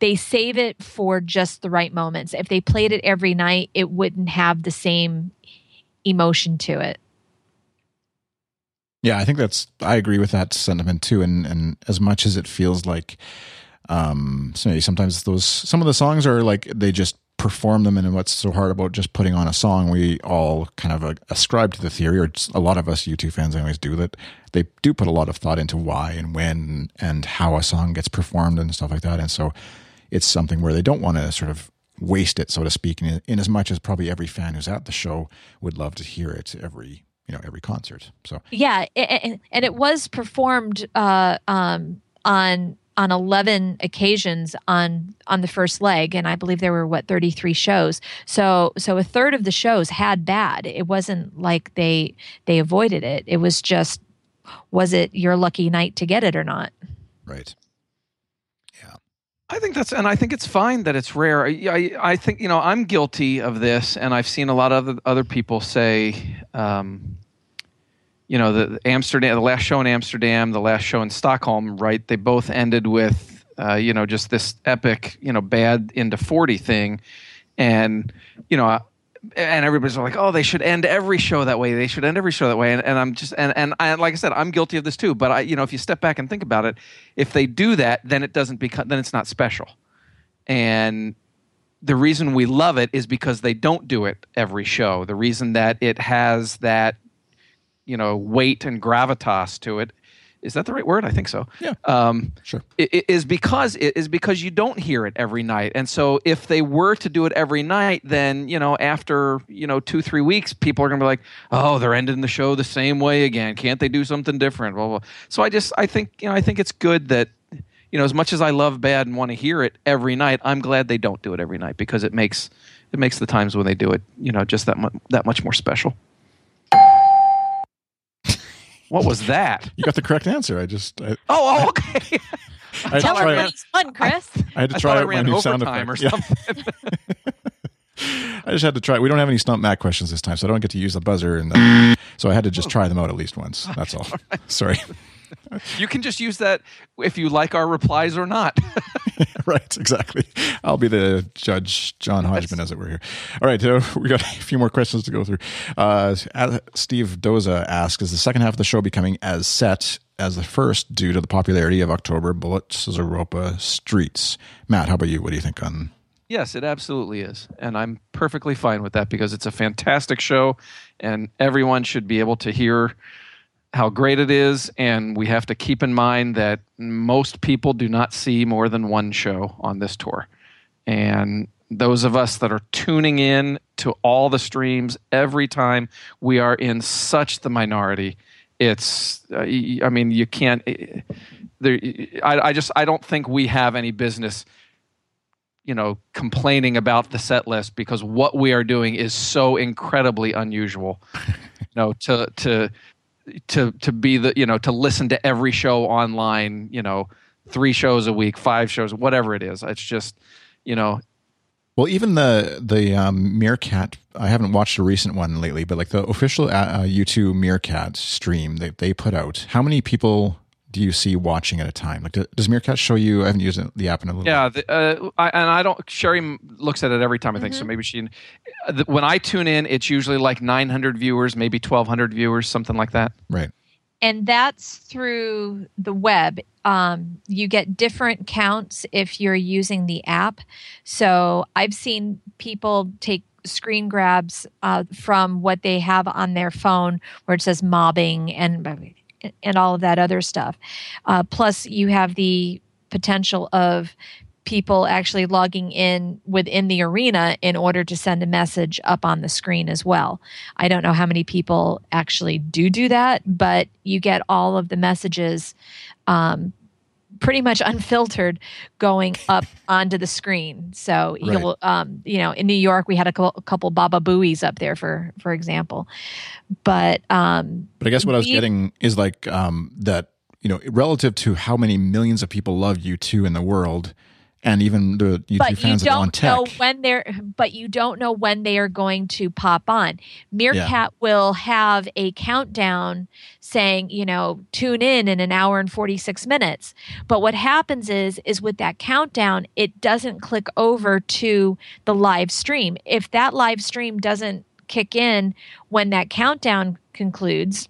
[0.00, 2.34] they save it for just the right moments.
[2.34, 5.30] If they played it every night, it wouldn't have the same
[6.04, 6.98] emotion to it.
[9.02, 11.22] Yeah, I think that's I agree with that sentiment too.
[11.22, 13.16] And and as much as it feels like
[13.88, 18.14] um so sometimes those some of the songs are like they just perform them and
[18.14, 21.72] what's so hard about just putting on a song we all kind of uh, ascribe
[21.72, 24.16] to the theory or a lot of us u2 fans anyways do that
[24.52, 27.92] they do put a lot of thought into why and when and how a song
[27.92, 29.52] gets performed and stuff like that and so
[30.10, 33.22] it's something where they don't want to sort of waste it so to speak in,
[33.28, 35.30] in as much as probably every fan who's at the show
[35.60, 38.10] would love to hear it every you know every concert.
[38.24, 45.40] So yeah and, and it was performed uh, um, on on 11 occasions on on
[45.40, 48.00] the first leg and i believe there were what 33 shows.
[48.26, 50.66] So so a third of the shows had bad.
[50.66, 52.14] It wasn't like they
[52.46, 53.24] they avoided it.
[53.26, 54.00] It was just
[54.70, 56.72] was it your lucky night to get it or not?
[57.24, 57.54] Right
[59.50, 61.46] I think that's, and I think it's fine that it's rare.
[61.46, 64.72] I, I, I, think, you know, I'm guilty of this, and I've seen a lot
[64.72, 67.16] of other, people say, um,
[68.26, 72.06] you know, the Amsterdam, the last show in Amsterdam, the last show in Stockholm, right?
[72.06, 76.58] They both ended with, uh, you know, just this epic, you know, bad into 40
[76.58, 77.00] thing.
[77.56, 78.12] And,
[78.50, 78.80] you know,
[79.36, 81.74] and everybody's like, oh, they should end every show that way.
[81.74, 82.72] They should end every show that way.
[82.72, 85.14] And, and I'm just, and, and I, like I said, I'm guilty of this too.
[85.14, 86.76] But I, you know, if you step back and think about it,
[87.16, 89.68] if they do that, then it doesn't become, then it's not special.
[90.46, 91.14] And
[91.82, 95.04] the reason we love it is because they don't do it every show.
[95.04, 96.96] The reason that it has that,
[97.84, 99.92] you know, weight and gravitas to it
[100.42, 101.04] is that the right word?
[101.04, 101.46] I think so.
[101.60, 101.74] Yeah.
[101.84, 102.62] Um, sure.
[102.76, 106.46] It, is because it is because you don't hear it every night, and so if
[106.46, 110.20] they were to do it every night, then you know after you know two three
[110.20, 111.20] weeks, people are going to be like,
[111.50, 113.56] oh, they're ending the show the same way again.
[113.56, 114.76] Can't they do something different?
[114.76, 115.00] Blah, blah.
[115.28, 117.30] So I just I think you know I think it's good that
[117.90, 120.40] you know as much as I love bad and want to hear it every night,
[120.44, 122.48] I'm glad they don't do it every night because it makes
[122.92, 125.42] it makes the times when they do it you know just that mu- that much
[125.42, 125.96] more special.
[128.88, 129.70] What was that?
[129.76, 130.58] You got the correct answer.
[130.58, 131.00] I just.
[131.00, 132.18] I, oh, oh, okay.
[132.84, 134.30] I, I Tell everybody it's fun, Chris.
[134.36, 135.88] I, I had to try out my new sound effect.
[135.88, 136.64] Or something.
[137.26, 137.32] Yeah.
[138.46, 138.98] I just had to try.
[138.98, 140.94] We don't have any Stump Mac questions this time, so I don't get to use
[140.94, 143.66] the buzzer, and the, so I had to just try them out at least once.
[143.76, 144.06] That's all.
[144.46, 144.78] Sorry.
[145.78, 146.62] You can just use that
[146.98, 148.58] if you like our replies or not.
[149.46, 150.24] right, exactly.
[150.62, 153.00] I'll be the judge, John Hodgman, as it were here.
[153.40, 155.38] All right, uh, we got a few more questions to go through.
[155.76, 156.14] Uh,
[156.74, 160.44] Steve Doza asks Is the second half of the show becoming as set as the
[160.44, 164.38] first due to the popularity of October Bullets Zooropa Streets?
[164.68, 165.22] Matt, how about you?
[165.22, 165.90] What do you think on
[166.28, 167.48] Yes, it absolutely is.
[167.58, 170.58] And I'm perfectly fine with that because it's a fantastic show
[171.00, 172.94] and everyone should be able to hear
[173.74, 174.70] how great it is.
[174.78, 178.88] And we have to keep in mind that most people do not see more than
[178.88, 180.26] one show on this tour.
[180.86, 185.88] And those of us that are tuning in to all the streams every time,
[186.20, 188.16] we are in such the minority.
[188.58, 190.62] It's, uh, I mean, you can't.
[190.66, 191.02] Eh,
[191.60, 191.78] there,
[192.22, 194.44] I, I just, I don't think we have any business
[195.64, 200.32] you know complaining about the set list because what we are doing is so incredibly
[200.32, 200.98] unusual
[201.60, 202.70] you know to to
[203.48, 207.08] to to be the you know to listen to every show online you know
[207.48, 209.62] three shows a week five shows whatever it is.
[209.62, 210.18] It's just
[210.64, 211.00] you know.
[211.76, 215.90] Well even the the um, meerkat i haven't watched a recent one lately but like
[215.90, 220.92] the official uh, u2 meerkat stream that they put out how many people do you
[220.92, 222.02] see watching at a time?
[222.02, 223.22] Like, does Meerkat show you?
[223.22, 224.26] I haven't used the app in a little.
[224.26, 225.88] Yeah, the, uh, I, and I don't.
[225.88, 227.36] Sherry looks at it every time.
[227.36, 227.60] I think mm-hmm.
[227.60, 227.66] so.
[227.66, 228.08] Maybe she.
[228.68, 232.92] The, when I tune in, it's usually like 900 viewers, maybe 1,200 viewers, something like
[232.92, 233.12] that.
[233.30, 233.50] Right.
[234.00, 236.38] And that's through the web.
[236.64, 240.40] Um, you get different counts if you're using the app.
[240.84, 247.00] So I've seen people take screen grabs uh, from what they have on their phone
[247.24, 248.62] where it says mobbing and
[249.42, 250.58] and all of that other stuff.
[251.04, 252.60] Uh, plus, you have the
[252.90, 253.94] potential of
[254.48, 259.20] people actually logging in within the arena in order to send a message up on
[259.20, 260.22] the screen as well.
[260.56, 264.68] I don't know how many people actually do do that, but you get all of
[264.68, 265.54] the messages
[266.06, 266.54] um,
[267.20, 268.38] pretty much unfiltered
[268.78, 270.72] going up onto the screen.
[270.72, 271.32] So Right.
[271.32, 274.42] you'll, um, you know, in New York we had a, cou- a couple Baba Booeys
[274.42, 275.88] up there for for example,
[276.64, 280.60] but um, But I guess what I was getting is like um, that, you know,
[280.70, 283.94] relative to how many millions of people love U2 in the world,
[284.42, 286.58] and even the U2 but you fans that are on don't know tech.
[286.58, 287.04] when they're
[287.36, 289.98] but you don't know when they are going to pop on.
[290.30, 293.08] Meerkat will have a countdown
[293.40, 296.74] saying you know tune in in an hour and 46 minutes.
[297.06, 302.30] But what happens is is with that countdown it doesn't click over to the live
[302.30, 302.76] stream.
[302.84, 305.34] If that live stream doesn't kick in
[305.70, 307.68] when that countdown concludes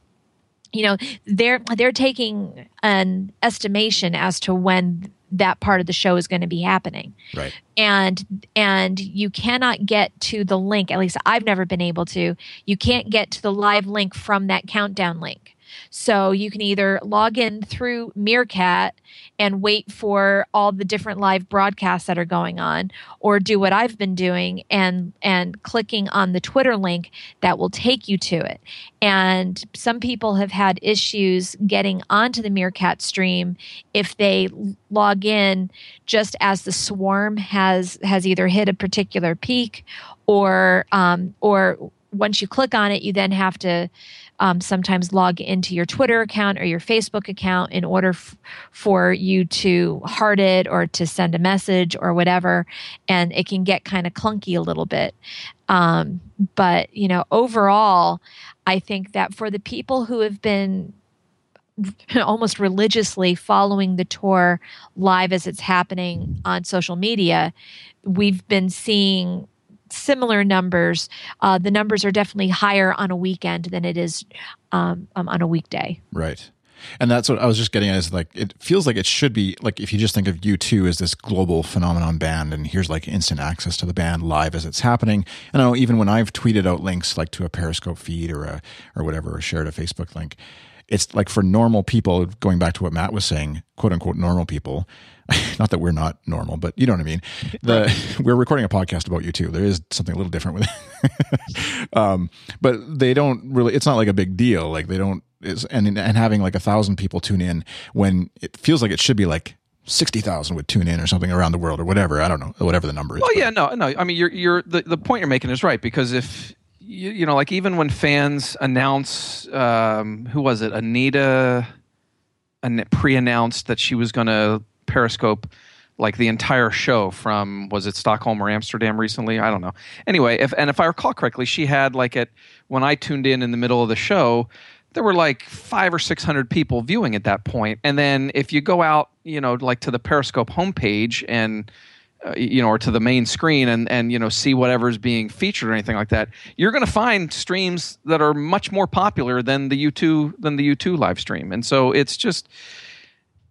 [0.72, 6.16] you know they're they're taking an estimation as to when that part of the show
[6.16, 7.52] is going to be happening right.
[7.76, 8.24] and
[8.56, 12.76] and you cannot get to the link at least i've never been able to you
[12.76, 15.56] can't get to the live link from that countdown link
[15.90, 18.94] so you can either log in through meerkat
[19.38, 23.72] and wait for all the different live broadcasts that are going on or do what
[23.72, 28.36] i've been doing and and clicking on the twitter link that will take you to
[28.36, 28.60] it.
[29.00, 33.56] And some people have had issues getting onto the meerkat stream
[33.94, 34.48] if they
[34.90, 35.70] log in
[36.06, 39.84] just as the swarm has has either hit a particular peak
[40.26, 43.88] or um, or once you click on it you then have to
[44.40, 48.36] um, sometimes log into your twitter account or your facebook account in order f-
[48.70, 52.66] for you to heart it or to send a message or whatever.
[53.08, 55.14] And it can get kind of clunky a little bit.
[55.68, 56.20] Um,
[56.54, 58.20] but you know overall
[58.66, 60.92] i think that for the people who have been
[62.22, 64.60] almost religiously following the tour
[64.96, 67.52] live as it's happening on social media,
[68.02, 69.46] we've been seeing
[69.92, 71.08] similar numbers.
[71.40, 74.24] Uh, the numbers are definitely higher on a weekend than it is
[74.72, 76.00] um, um, on a weekday.
[76.12, 76.50] Right.
[77.00, 79.32] And that's what I was just getting at is like, it feels like it should
[79.32, 82.88] be like if you just think of U2 as this global phenomenon band, and here's
[82.88, 85.24] like instant access to the band live as it's happening.
[85.52, 88.44] And I know even when I've tweeted out links like to a Periscope feed or
[88.44, 88.62] a,
[88.94, 90.36] or whatever, or shared a Facebook link,
[90.88, 94.46] it's like for normal people, going back to what Matt was saying, quote unquote, normal
[94.46, 94.88] people.
[95.58, 97.20] Not that we're not normal, but you know what I mean.
[97.62, 99.52] The we're recording a podcast about U2.
[99.52, 100.68] There is something a little different with
[101.04, 101.88] it.
[101.96, 102.30] um,
[102.62, 103.74] but they don't really.
[103.74, 104.70] It's not like a big deal.
[104.70, 105.22] Like they don't.
[105.42, 109.00] Is and and having like a thousand people tune in when it feels like it
[109.00, 112.20] should be like sixty thousand would tune in or something around the world or whatever.
[112.22, 113.20] I don't know, whatever the number is.
[113.20, 113.92] Well, But- yeah, no, no.
[113.98, 116.54] I mean, you're you're the, the point you're making is right because if
[116.88, 121.66] you, you know, like even when fans announce, um, who was it, Anita,
[122.62, 125.46] an- pre-announced that she was going to Periscope
[125.98, 129.38] like the entire show from was it Stockholm or Amsterdam recently?
[129.38, 129.74] I don't know.
[130.06, 132.30] Anyway, if and if I recall correctly, she had like at
[132.68, 134.48] when I tuned in in the middle of the show,
[134.94, 137.80] there were like five or six hundred people viewing at that point.
[137.84, 141.70] And then if you go out, you know, like to the Periscope homepage and
[142.26, 145.28] uh, you know, or to the main screen and and you know see whatever's being
[145.28, 149.42] featured or anything like that, you're going to find streams that are much more popular
[149.42, 151.52] than the U2 than the U2 live stream.
[151.52, 152.48] And so it's just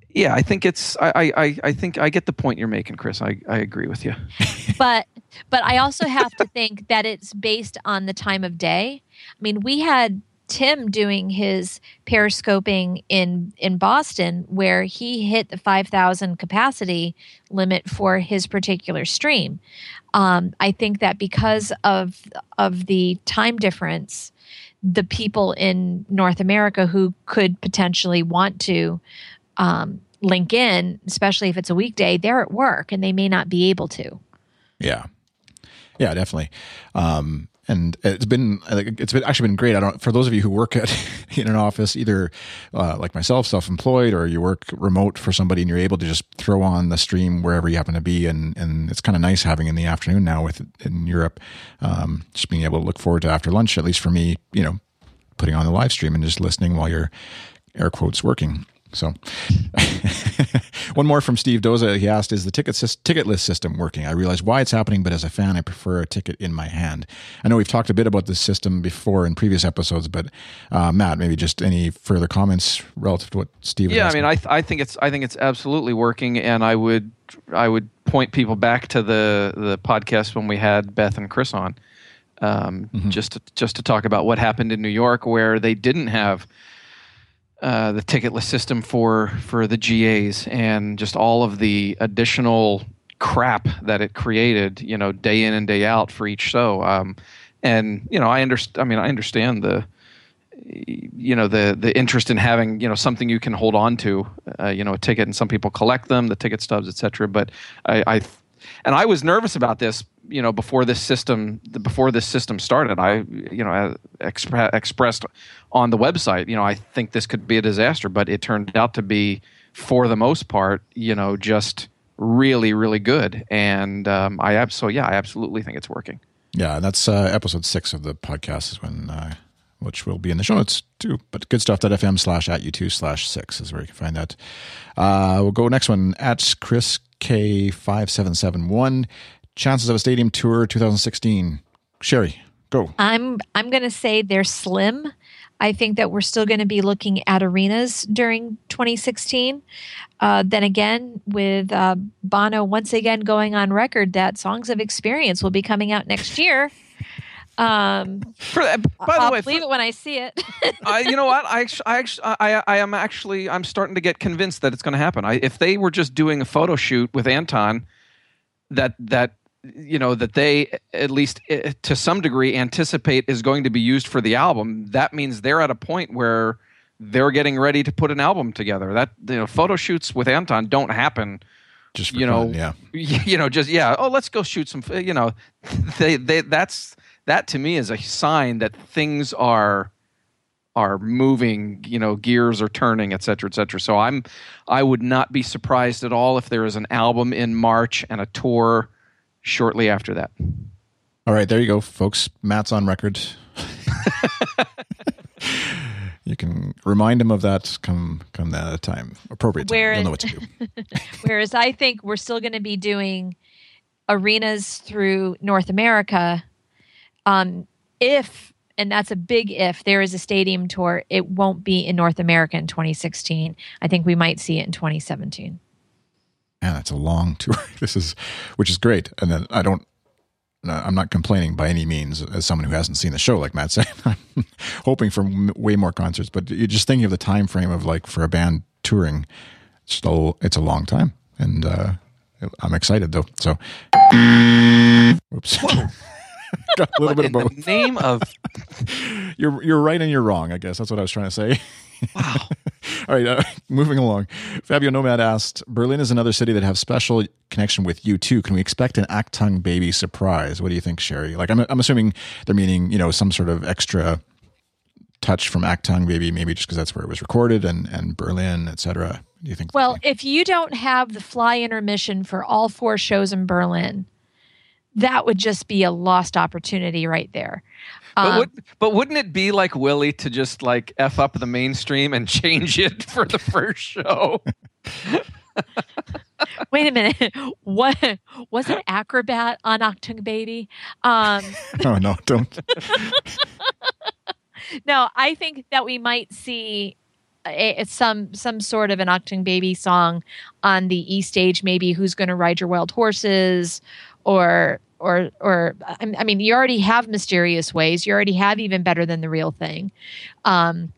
[0.09, 2.95] yeah, I think it's I I I- I think I get the point you're making,
[2.95, 3.21] Chris.
[3.21, 4.13] I I agree with you.
[4.77, 5.05] but
[5.49, 9.01] but I also have to think that it's based on the time of day.
[9.29, 15.57] I mean, we had Tim doing his periscoping in in Boston where he hit the
[15.57, 17.15] 5000 capacity
[17.49, 19.59] limit for his particular stream.
[20.13, 22.21] Um, I think that because of
[22.57, 24.31] of the time difference,
[24.81, 28.99] the people in North America who could potentially want to
[29.57, 33.49] um, link in, especially if it's a weekday, they're at work and they may not
[33.49, 34.19] be able to.
[34.79, 35.05] Yeah,
[35.99, 36.51] yeah, definitely.
[36.95, 39.75] Um, and it's been like it's been actually been great.
[39.75, 40.91] I don't for those of you who work at
[41.37, 42.31] in an office, either
[42.73, 46.23] uh, like myself, self-employed, or you work remote for somebody, and you're able to just
[46.35, 49.43] throw on the stream wherever you happen to be, and and it's kind of nice
[49.43, 51.39] having in the afternoon now with in Europe,
[51.81, 53.77] um, just being able to look forward to after lunch.
[53.77, 54.79] At least for me, you know,
[55.37, 57.11] putting on the live stream and just listening while you're
[57.75, 58.65] air quotes working.
[58.93, 59.13] So,
[60.93, 61.97] one more from Steve Doza.
[61.97, 64.05] He asked, "Is the ticket sys- ticketless system working?
[64.05, 66.67] I realize why it's happening, but as a fan, I prefer a ticket in my
[66.67, 67.05] hand."
[67.43, 70.27] I know we've talked a bit about this system before in previous episodes, but
[70.71, 73.91] uh, Matt, maybe just any further comments relative to what Steve?
[73.91, 76.75] Yeah, I mean, I th- I think it's I think it's absolutely working, and I
[76.75, 77.11] would
[77.53, 81.53] I would point people back to the the podcast when we had Beth and Chris
[81.53, 81.75] on,
[82.41, 86.07] um, just to, just to talk about what happened in New York, where they didn't
[86.07, 86.47] have
[87.61, 92.83] uh, the ticketless system for for the GAs, and just all of the additional
[93.19, 96.83] crap that it created, you know, day in and day out for each show.
[96.83, 97.15] Um,
[97.63, 98.81] and you know, I understand.
[98.81, 99.85] I mean, I understand the
[100.65, 104.27] you know the the interest in having you know something you can hold on to,
[104.59, 107.27] uh, you know, a ticket, and some people collect them, the ticket stubs, etc.
[107.27, 107.51] But
[107.85, 108.21] I, I,
[108.85, 112.99] and I was nervous about this, you know, before this system before this system started.
[112.99, 115.25] I, you know, expre- expressed
[115.71, 118.75] on the website, you know, I think this could be a disaster, but it turned
[118.75, 119.41] out to be,
[119.73, 121.87] for the most part, you know, just
[122.17, 126.19] really really good, and um, I ab- so yeah, I absolutely think it's working.
[126.53, 129.09] Yeah, and that's uh, episode six of the podcast is when.
[129.09, 129.35] Uh
[129.79, 131.19] which will be in the show notes too.
[131.31, 134.35] But goodstuff.fm slash at U2 slash six is where you can find that.
[134.95, 139.05] Uh, we'll go next one at Chris K5771.
[139.57, 141.59] Chances of a stadium tour 2016.
[141.99, 142.39] Sherry,
[142.69, 142.93] go.
[142.99, 145.11] I'm I'm going to say they're slim.
[145.59, 149.63] I think that we're still going to be looking at arenas during 2016.
[150.19, 155.41] Uh, then again, with uh, Bono once again going on record that Songs of Experience
[155.41, 156.69] will be coming out next year.
[157.57, 160.39] Um, for, by I'll the way, believe for, it when I see it.
[160.85, 161.43] I, you know what?
[161.47, 164.99] I, I, I, I am actually, I'm starting to get convinced that it's going to
[164.99, 165.25] happen.
[165.25, 167.87] I, if they were just doing a photo shoot with Anton,
[168.69, 169.33] that that
[169.75, 173.79] you know that they at least eh, to some degree anticipate is going to be
[173.79, 176.57] used for the album, that means they're at a point where
[176.99, 178.93] they're getting ready to put an album together.
[178.93, 181.41] That you know, photo shoots with Anton don't happen
[181.93, 182.73] just you know, fun, yeah.
[183.25, 183.95] You know, just yeah.
[183.97, 184.83] Oh, let's go shoot some.
[184.93, 185.31] You know,
[185.99, 189.91] they they that's that to me is a sign that things are
[190.75, 194.21] are moving you know gears are turning et cetera et cetera so i'm
[194.67, 198.21] i would not be surprised at all if there is an album in march and
[198.21, 198.87] a tour
[199.47, 200.31] shortly after that
[201.25, 203.19] all right there you go folks matt's on record
[206.23, 209.77] you can remind him of that come come that time appropriate time.
[209.77, 210.39] Whereas, you'll know what to do
[211.25, 213.35] whereas i think we're still going to be doing
[214.09, 216.43] arenas through north america
[217.27, 217.67] um,
[217.99, 221.97] if, and that's a big if, there is a stadium tour, it won't be in
[221.97, 223.55] North America in 2016.
[223.81, 225.59] I think we might see it in 2017.
[226.61, 227.55] Yeah, that's a long tour.
[227.79, 228.15] This is,
[228.55, 229.11] which is great.
[229.21, 229.85] And then I don't,
[230.67, 233.71] I'm not complaining by any means as someone who hasn't seen the show, like Matt
[233.77, 233.87] said.
[234.05, 234.17] I'm
[234.85, 238.07] hoping for way more concerts, but you're just thinking of the time frame of like
[238.07, 239.25] for a band touring.
[239.85, 241.93] Still, it's a long time, and uh,
[242.59, 243.25] I'm excited though.
[243.39, 243.57] So,
[245.33, 245.57] oops.
[246.77, 247.55] Got a little what bit of both.
[247.65, 248.21] the name of
[249.37, 250.51] you're you're right and you're wrong.
[250.51, 251.59] I guess that's what I was trying to say.
[252.15, 252.35] wow.
[253.09, 254.27] All right, uh, moving along.
[254.63, 258.43] Fabio Nomad asked, "Berlin is another city that have special connection with U2.
[258.43, 260.61] Can we expect an Achtung Baby surprise?
[260.61, 261.35] What do you think, Sherry?
[261.35, 262.13] Like, I'm I'm assuming
[262.45, 264.21] they're meaning you know some sort of extra
[265.21, 268.67] touch from Achtung Baby, maybe just because that's where it was recorded and and Berlin,
[268.67, 269.23] etc.
[269.43, 269.73] Do you think?
[269.73, 274.05] Well, if you don't have the fly intermission for all four shows in Berlin,
[274.97, 277.63] that would just be a lost opportunity right there.
[278.15, 281.45] But, um, would, but wouldn't it be like Willie to just like f up the
[281.45, 284.41] mainstream and change it for the first show?
[286.71, 287.33] Wait a minute.
[287.63, 290.69] What was an acrobat on Achtung Baby?
[291.03, 291.43] Um,
[291.85, 292.59] oh no, don't.
[294.85, 296.95] no, I think that we might see
[297.47, 300.23] a, some some sort of an Achtung Baby song
[300.63, 301.63] on the E stage.
[301.63, 303.81] Maybe who's going to ride your wild horses,
[304.27, 308.05] or or or I mean, you already have mysterious ways.
[308.05, 309.91] You already have even better than the real thing,
[310.45, 310.91] um,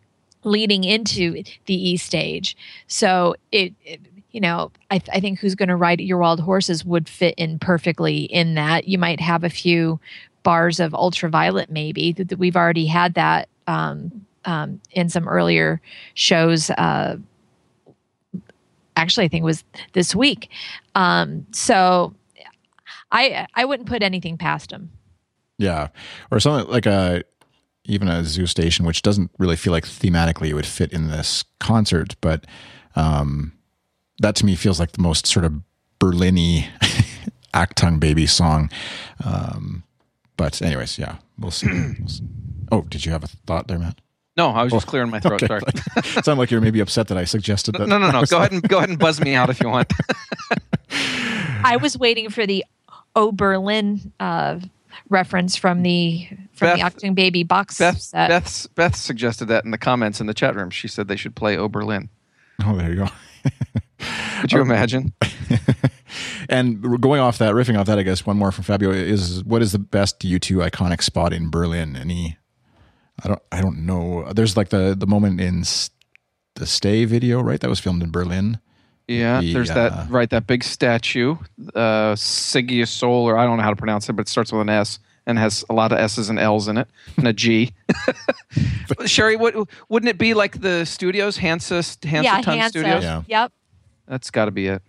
[0.43, 2.57] leading into the E stage.
[2.87, 6.83] So it, it you know, I, I think who's going to ride your wild horses
[6.83, 8.87] would fit in perfectly in that.
[8.87, 9.99] You might have a few
[10.43, 15.81] bars of ultraviolet, maybe that we've already had that um, um, in some earlier
[16.15, 16.69] shows.
[16.71, 17.17] Uh,
[18.95, 19.63] actually, I think it was
[19.93, 20.49] this week.
[20.95, 22.13] Um, so
[23.11, 24.91] I I wouldn't put anything past him.
[25.57, 25.89] Yeah,
[26.31, 27.23] or something like a
[27.85, 31.43] even a zoo station, which doesn't really feel like thematically it would fit in this
[31.59, 32.45] concert, but
[32.95, 33.51] um,
[34.19, 35.53] that to me feels like the most sort of
[35.99, 36.67] Berliny
[37.53, 38.69] Achtung Baby song.
[39.23, 39.83] Um,
[40.37, 41.67] but anyways, yeah, we'll see.
[41.67, 42.23] we'll see.
[42.71, 43.99] Oh, did you have a thought there, Matt?
[44.37, 45.41] No, I was just oh, clearing my throat.
[45.41, 45.47] Okay.
[45.47, 45.61] Sorry.
[45.65, 47.87] Like, sound like you're maybe upset that I suggested that.
[47.87, 48.23] No, no, no.
[48.29, 49.91] Go ahead and go ahead and buzz me out if you want.
[51.63, 52.63] I was waiting for the
[53.19, 54.59] Oberlin uh,
[55.09, 58.29] reference from the from Beth, the Achtung Baby box Beth, set.
[58.29, 60.69] Beth, Beth suggested that in the comments in the chat room.
[60.69, 62.09] She said they should play Oberlin.
[62.65, 63.07] Oh, there you go.
[64.41, 65.13] Could you imagine?
[66.49, 69.61] and going off that, riffing off that, I guess one more from Fabio is what
[69.61, 71.97] is the best U2 iconic spot in Berlin?
[71.97, 72.37] Any?
[73.21, 73.41] I don't.
[73.51, 74.31] I don't know.
[74.31, 75.63] There's like the the moment in
[76.55, 77.59] the Stay video, right?
[77.59, 78.59] That was filmed in Berlin.
[79.09, 81.35] Yeah, the, there's uh, that right that big statue,
[81.73, 84.61] uh, Sigia Sol, or I don't know how to pronounce it, but it starts with
[84.61, 84.99] an S.
[85.25, 86.87] and has a lot of S's and L's in it
[87.17, 87.73] and a G.
[89.07, 89.55] Sherry, what,
[89.89, 92.69] wouldn't it be like the studios, Hansa, Hansa yeah, Ton Hansa.
[92.69, 93.03] Studios?
[93.03, 93.23] Yeah.
[93.27, 93.51] Yep.
[94.07, 94.83] That's got to be it.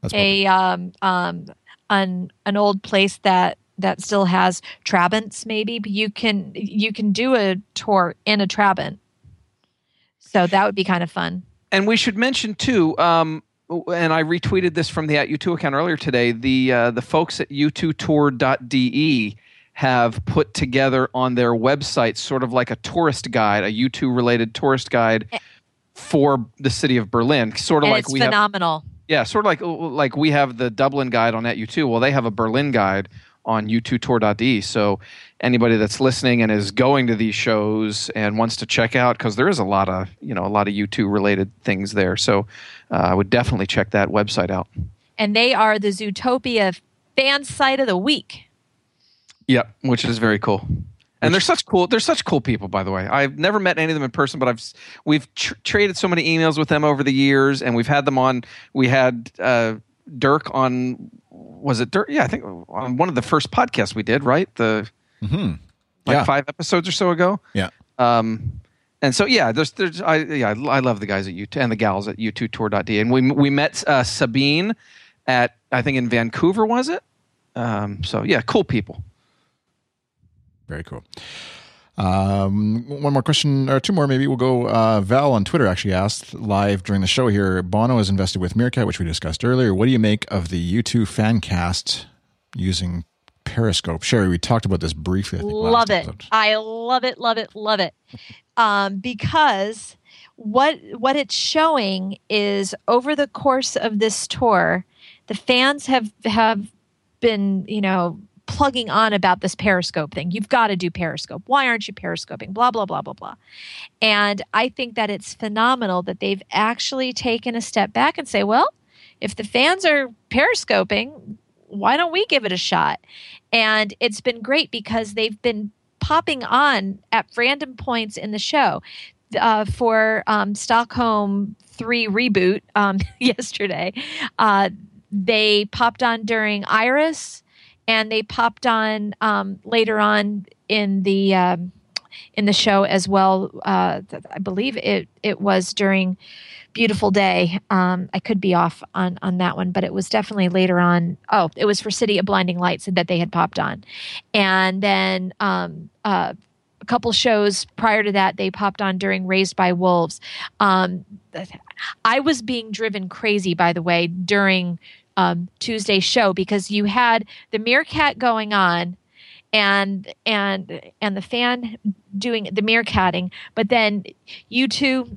[0.00, 1.46] That's a um um
[1.90, 7.12] an an old place that that still has Trabants maybe but you can you can
[7.12, 8.98] do a tour in a Trabant
[10.18, 11.42] so that would be kind of fun
[11.76, 15.74] And we should mention too, um, and I retweeted this from the at U2 account
[15.74, 16.32] earlier today.
[16.32, 19.36] The uh, the folks at u2tour.de
[19.74, 24.54] have put together on their website sort of like a tourist guide, a U2 related
[24.54, 25.28] tourist guide
[25.94, 27.54] for the city of Berlin.
[27.56, 30.56] Sort of and like it's we have phenomenal Yeah, sort of like like we have
[30.56, 31.90] the Dublin guide on at U2.
[31.90, 33.10] Well, they have a Berlin guide
[33.44, 34.62] on u2tour.de.
[34.62, 34.98] So
[35.40, 39.36] anybody that's listening and is going to these shows and wants to check out because
[39.36, 42.16] there is a lot of you know a lot of U2 related things there.
[42.16, 42.46] So
[42.90, 44.68] uh, I would definitely check that website out.
[45.18, 46.80] and they are the Zootopia
[47.16, 48.42] fan site of the week
[49.48, 50.66] Yep, which is very cool.
[51.22, 51.86] And they're such cool.
[51.86, 53.06] They're such cool people, by the way.
[53.06, 54.62] I've never met any of them in person, but I've
[55.04, 58.18] we've tr- traded so many emails with them over the years, and we've had them
[58.18, 58.42] on.
[58.74, 59.76] We had uh,
[60.18, 61.10] Dirk on.
[61.30, 62.08] Was it Dirk?
[62.10, 64.24] Yeah, I think on one of the first podcasts we did.
[64.24, 64.90] Right, the
[65.22, 65.58] Mhm.
[66.06, 66.24] like Yeah.
[66.24, 67.40] five episodes or so ago.
[67.54, 67.70] Yeah.
[67.98, 68.60] Um,
[69.02, 71.76] and so yeah, there's there's I yeah I love the guys at U and the
[71.76, 74.74] gals at U2Tour.de, and we we met uh, Sabine
[75.26, 77.02] at I think in Vancouver was it?
[77.54, 79.02] Um, so yeah, cool people.
[80.68, 81.04] Very cool.
[81.98, 84.26] Um, one more question, or two more maybe.
[84.26, 84.68] We'll go.
[84.68, 87.62] Uh, Val on Twitter actually asked live during the show here.
[87.62, 89.74] Bono is invested with Meerkat, which we discussed earlier.
[89.74, 92.06] What do you make of the U2 fan cast
[92.54, 93.04] using
[93.56, 94.02] Periscope?
[94.02, 95.38] Sherry, we talked about this briefly.
[95.38, 96.24] I think, last love it episode.
[96.30, 97.94] i love it love it love it
[98.58, 99.96] um, because
[100.34, 104.84] what what it's showing is over the course of this tour
[105.28, 106.70] the fans have have
[107.20, 111.66] been you know plugging on about this periscope thing you've got to do periscope why
[111.66, 113.34] aren't you periscoping blah blah blah blah blah
[114.02, 118.44] and i think that it's phenomenal that they've actually taken a step back and say
[118.44, 118.68] well
[119.22, 121.38] if the fans are periscoping
[121.68, 123.00] why don't we give it a shot
[123.52, 128.82] and it's been great because they've been popping on at random points in the show.
[129.40, 133.92] Uh, for um, Stockholm 3 reboot um, yesterday,
[134.38, 134.70] uh,
[135.10, 137.42] they popped on during Iris
[137.88, 141.34] and they popped on um, later on in the.
[141.34, 141.72] Um,
[142.32, 144.00] in the show as well, uh,
[144.30, 146.16] I believe it it was during
[146.76, 147.58] beautiful day.
[147.70, 151.16] Um, I could be off on on that one, but it was definitely later on.
[151.32, 153.82] Oh, it was for City of Blinding Lights that they had popped on,
[154.34, 156.34] and then um, uh,
[156.82, 160.20] a couple shows prior to that they popped on during Raised by Wolves.
[160.60, 161.06] Um,
[162.04, 164.78] I was being driven crazy, by the way, during
[165.16, 168.98] um, Tuesday's show because you had the Meerkat going on.
[169.52, 171.78] And and and the fan
[172.18, 174.04] doing the meerkatting, but then
[174.50, 175.16] U2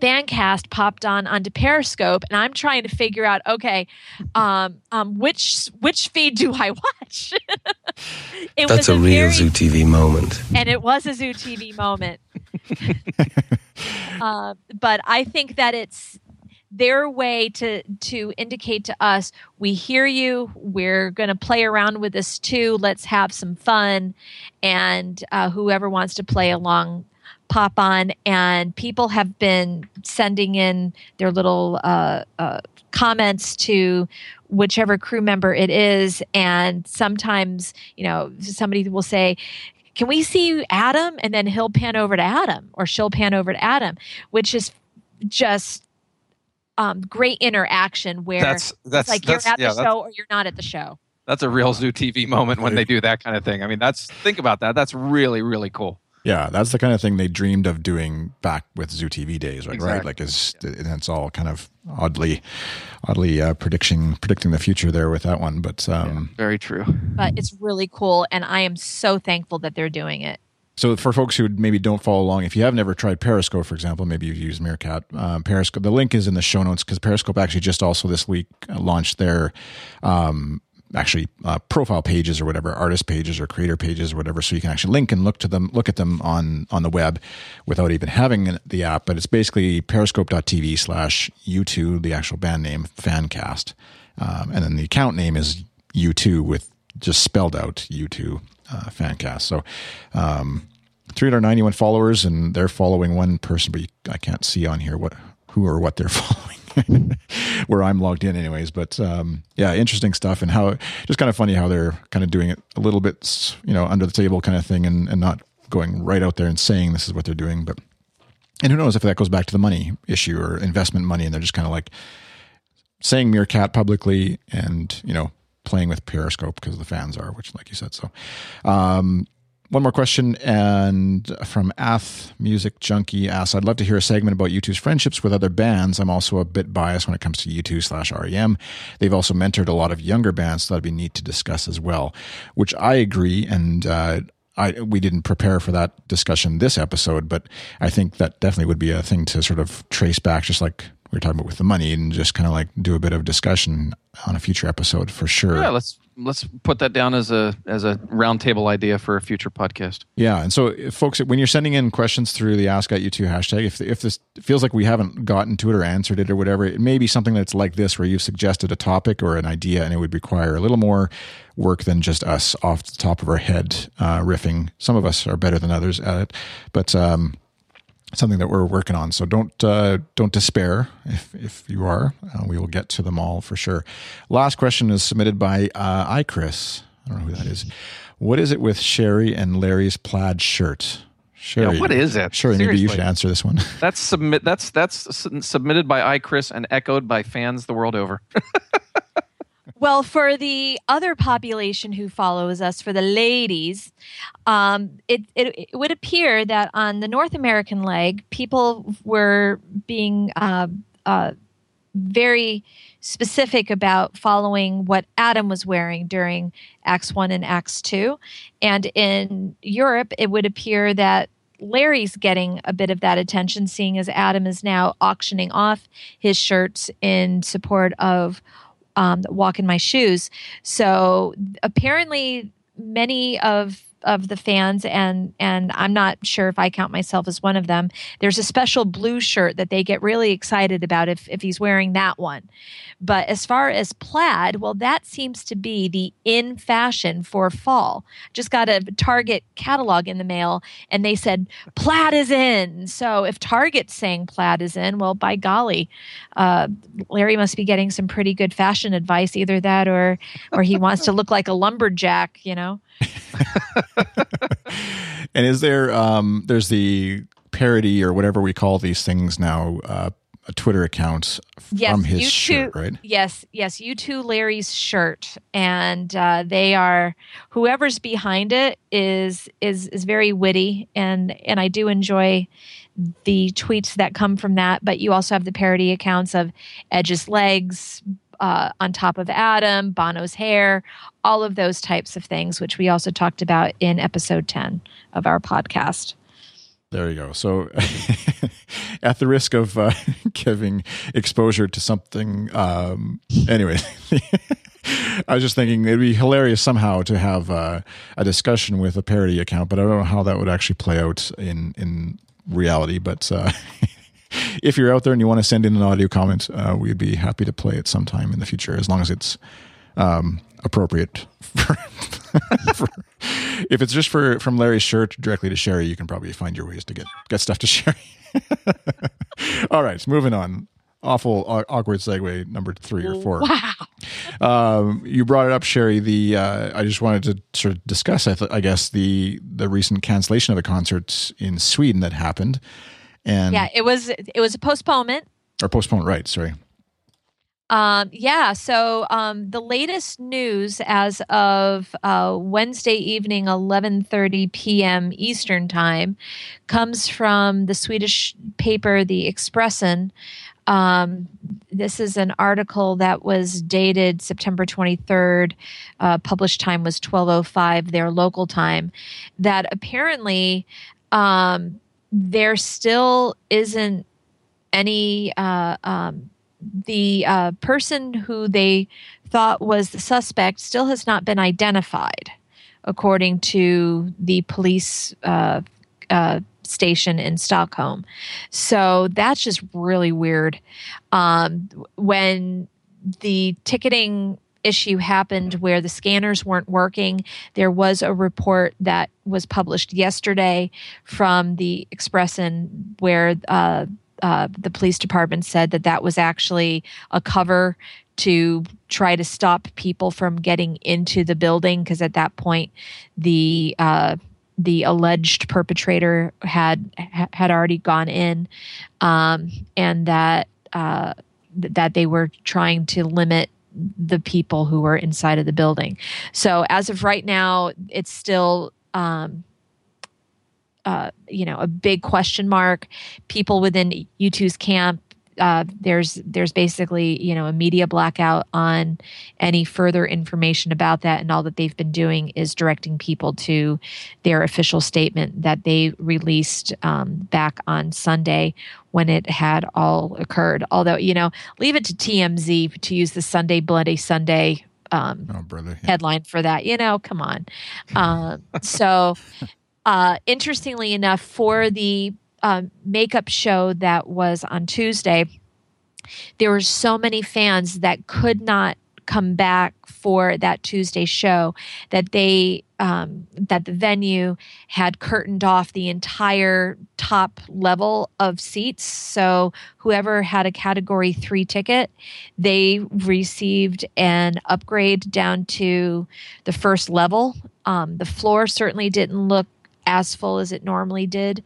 [0.00, 3.86] Fancast popped on onto Periscope, and I'm trying to figure out, okay,
[4.34, 7.32] um, um, which which feed do I watch?
[8.56, 10.42] it That's was a real very, Zoo TV moment.
[10.54, 12.20] and it was a Zoo TV moment.
[14.20, 16.18] uh, but I think that it's
[16.70, 19.30] their way to to indicate to us
[19.60, 24.12] we hear you we're going to play around with this too let's have some fun
[24.60, 27.04] and uh, whoever wants to play along
[27.48, 34.08] pop on and people have been sending in their little uh, uh, comments to
[34.48, 39.36] whichever crew member it is and sometimes you know somebody will say
[39.94, 43.52] can we see adam and then he'll pan over to adam or she'll pan over
[43.52, 43.96] to adam
[44.30, 44.70] which is
[45.26, 45.84] just
[46.76, 50.10] um, great interaction where That's that's it's like that's you're at yeah, the show or
[50.10, 53.24] you're not at the show that's a real Zoo TV moment when they do that
[53.24, 53.62] kind of thing.
[53.62, 54.74] I mean, that's think about that.
[54.74, 55.98] That's really really cool.
[56.24, 59.66] Yeah, that's the kind of thing they dreamed of doing back with Zoo TV days,
[59.66, 59.80] right?
[59.80, 62.40] Right, like is and it's all kind of oddly,
[63.06, 65.60] oddly uh, predicting predicting the future there with that one.
[65.60, 66.84] But um, Very true.
[66.88, 70.40] but it's really cool and i am so thankful that they're doing it
[70.76, 73.74] So for folks who maybe don't follow along, if you have never tried Periscope, for
[73.74, 75.04] example, maybe you've used Meerkat.
[75.14, 75.82] Um, Periscope.
[75.82, 78.80] The link is in the show notes because Periscope actually just also this week uh,
[78.80, 79.52] launched their
[80.02, 80.60] um,
[80.94, 84.60] actually uh, profile pages or whatever, artist pages or creator pages or whatever, so you
[84.60, 87.20] can actually link and look to them, look at them on on the web
[87.66, 89.06] without even having the app.
[89.06, 93.74] But it's basically Periscope.tv slash U2, the actual band name, Fancast,
[94.18, 95.64] um, and then the account name is
[95.94, 98.40] U2 with just spelled out U2
[98.72, 99.42] uh, Fancast.
[99.42, 99.64] So.
[100.12, 100.68] Um,
[101.14, 105.12] 391 followers, and they're following one person, but you, I can't see on here what
[105.50, 106.58] who or what they're following.
[107.66, 108.70] where I'm logged in, anyways.
[108.70, 112.30] But um, yeah, interesting stuff, and how just kind of funny how they're kind of
[112.30, 115.20] doing it a little bit, you know, under the table kind of thing, and, and
[115.20, 117.64] not going right out there and saying this is what they're doing.
[117.64, 117.78] But
[118.62, 121.32] and who knows if that goes back to the money issue or investment money, and
[121.32, 121.90] they're just kind of like
[123.00, 125.30] saying Meerkat publicly, and you know,
[125.64, 128.10] playing with Periscope because the fans are, which, like you said, so.
[128.64, 129.26] Um,
[129.70, 134.34] one more question, and from Ath Music Junkie asks, "I'd love to hear a segment
[134.34, 135.98] about U2's friendships with other bands.
[135.98, 138.58] I'm also a bit biased when it comes to U2 slash REM.
[138.98, 141.80] They've also mentored a lot of younger bands, so that'd be neat to discuss as
[141.80, 142.14] well."
[142.54, 144.20] Which I agree, and uh,
[144.56, 147.48] I we didn't prepare for that discussion this episode, but
[147.80, 150.84] I think that definitely would be a thing to sort of trace back, just like
[151.14, 153.12] we were talking about with the money, and just kind of like do a bit
[153.12, 153.94] of discussion
[154.26, 155.56] on a future episode for sure.
[155.60, 159.50] Yeah, let's let's put that down as a as a roundtable idea for a future
[159.50, 160.04] podcast.
[160.16, 163.80] Yeah, and so folks, when you're sending in questions through the Ask U2 hashtag, if
[163.80, 166.80] if this feels like we haven't gotten to it or answered it or whatever, it
[166.80, 169.94] may be something that's like this, where you've suggested a topic or an idea, and
[169.94, 171.10] it would require a little more
[171.56, 174.70] work than just us off the top of our head uh, riffing.
[174.78, 176.32] Some of us are better than others at it,
[176.72, 176.94] but.
[176.94, 177.34] Um,
[178.18, 179.12] something that we're working on.
[179.12, 182.14] So don't uh, don't despair if if you are.
[182.22, 183.84] Uh, we will get to them all for sure.
[184.28, 186.82] Last question is submitted by uh, iChris.
[187.06, 187.66] I don't know who that is.
[188.18, 191.02] What is it with Sherry and Larry's plaid shirt?
[191.34, 192.34] Sherry, yeah, what is it?
[192.34, 193.60] Sherry, maybe you should answer this one.
[193.80, 194.44] That's submit.
[194.44, 198.22] That's that's submitted by iChris and echoed by fans the world over.
[199.84, 203.92] Well, for the other population who follows us, for the ladies,
[204.46, 210.32] um, it, it, it, would appear that on the North American leg, people were being
[210.36, 210.68] uh,
[211.04, 211.32] uh,
[211.94, 212.64] very
[213.00, 216.54] specific about following what Adam was wearing during
[216.86, 218.18] Acts 1 and Acts 2.
[218.62, 221.28] And in Europe, it would appear that
[221.60, 226.38] Larry's getting a bit of that attention, seeing as Adam is now auctioning off his
[226.38, 228.40] shirts in support of
[228.96, 230.30] um, walk in my shoes.
[230.62, 236.92] So apparently, many of of the fans and and I'm not sure if I count
[236.92, 237.90] myself as one of them.
[238.20, 241.94] There's a special blue shirt that they get really excited about if if he's wearing
[241.94, 242.48] that one.
[243.00, 248.04] But as far as plaid, well that seems to be the in fashion for fall.
[248.32, 252.86] Just got a Target catalog in the mail and they said plaid is in.
[252.86, 255.88] So if Target's saying plaid is in, well by golly,
[256.36, 256.68] uh,
[257.08, 260.18] Larry must be getting some pretty good fashion advice either that or
[260.52, 262.80] or he wants to look like a lumberjack, you know.
[265.34, 270.10] and is there um there's the parody or whatever we call these things now uh
[270.46, 271.40] a Twitter account
[271.72, 272.92] yes, from his U2, shirt, right?
[273.02, 277.16] Yes, yes, U2 Larry's shirt, and uh, they are
[277.50, 282.46] whoever's behind it is is is very witty, and and I do enjoy
[283.24, 284.84] the tweets that come from that.
[284.84, 286.52] But you also have the parody accounts of
[286.90, 288.02] Edge's legs,
[288.40, 290.82] uh, on top of Adam, Bono's hair,
[291.22, 294.80] all of those types of things, which we also talked about in episode 10
[295.12, 296.14] of our podcast.
[296.90, 297.32] There you go.
[297.32, 297.70] So,
[299.02, 299.90] at the risk of uh,
[300.32, 303.78] giving exposure to something, um, anyway,
[305.26, 307.80] I was just thinking it'd be hilarious somehow to have uh,
[308.16, 311.00] a discussion with a parody account, but I don't know how that would actually play
[311.00, 312.98] out in in reality.
[312.98, 313.50] But uh,
[314.64, 316.96] if you're out there and you want to send in an audio comment, uh, we'd
[316.96, 319.36] be happy to play it sometime in the future, as long as it's
[319.98, 321.26] um, appropriate.
[321.42, 321.74] For,
[322.74, 322.88] for,
[323.70, 326.66] if it's just for from Larry's shirt directly to Sherry, you can probably find your
[326.66, 327.96] ways to get get stuff to Sherry.
[329.70, 330.66] All right, moving on.
[331.02, 333.42] Awful awkward segue number three or four.
[333.42, 334.80] Wow.
[334.80, 335.98] Um, you brought it up, Sherry.
[336.00, 339.68] The uh, I just wanted to sort of discuss, I, th- I guess, the the
[339.68, 342.60] recent cancellation of the concerts in Sweden that happened.
[343.24, 345.26] And yeah, it was it was a postponement
[345.62, 346.26] or postponed, right?
[346.28, 346.54] Sorry.
[347.70, 355.10] Um, yeah, so um, the latest news as of uh, Wednesday evening, 11:30 p.m.
[355.14, 356.16] Eastern time,
[356.66, 360.10] comes from the Swedish paper The Expressen.
[360.66, 361.28] Um,
[361.72, 365.52] this is an article that was dated September 23rd.
[366.00, 368.92] Uh, published time was 12:05 their local time.
[369.38, 370.66] That apparently
[371.12, 371.80] um,
[372.16, 374.06] there still isn't
[374.72, 376.30] any uh, um,
[376.86, 378.86] the uh, person who they
[379.30, 382.30] thought was the suspect still has not been identified
[382.84, 385.60] according to the police uh,
[386.10, 388.04] uh station in stockholm.
[388.50, 390.58] So that's just really weird.
[391.12, 392.68] Um, when
[393.20, 397.24] the ticketing issue happened where the scanners weren't working.
[397.54, 400.70] There was a report that was published yesterday
[401.04, 403.86] from the Expressen where uh,
[404.22, 407.76] uh, the police department said that that was actually a cover
[408.16, 412.70] to try to stop people from getting into the building because at that point
[413.18, 414.16] the uh,
[414.56, 416.90] the alleged perpetrator had
[417.32, 418.48] had already gone in,
[419.00, 421.14] um, and that uh,
[421.56, 425.96] that they were trying to limit the people who were inside of the building.
[426.32, 428.72] So as of right now, it's still.
[428.92, 429.44] Um,
[430.86, 432.88] uh, you know, a big question mark.
[433.28, 435.00] People within U2's camp
[435.38, 438.98] uh, there's there's basically you know a media blackout on
[439.40, 443.78] any further information about that, and all that they've been doing is directing people to
[444.22, 448.54] their official statement that they released um, back on Sunday
[448.92, 450.64] when it had all occurred.
[450.70, 454.64] Although you know, leave it to TMZ to use the Sunday Bloody Sunday
[454.94, 455.90] um, oh, brother, yeah.
[455.90, 456.64] headline for that.
[456.64, 457.46] You know, come on.
[457.94, 459.16] Uh, so,
[459.86, 462.12] uh, interestingly enough, for the
[462.44, 465.24] um, makeup show that was on Tuesday,
[466.38, 468.76] there were so many fans that could not
[469.06, 471.54] come back for that Tuesday show
[471.90, 474.36] that they um, that the venue
[474.68, 478.84] had curtained off the entire top level of seats.
[478.84, 481.90] So whoever had a category three ticket,
[482.36, 486.06] they received an upgrade down to
[486.44, 487.36] the first level.
[487.64, 489.46] Um, the floor certainly didn't look
[489.86, 491.42] as full as it normally did.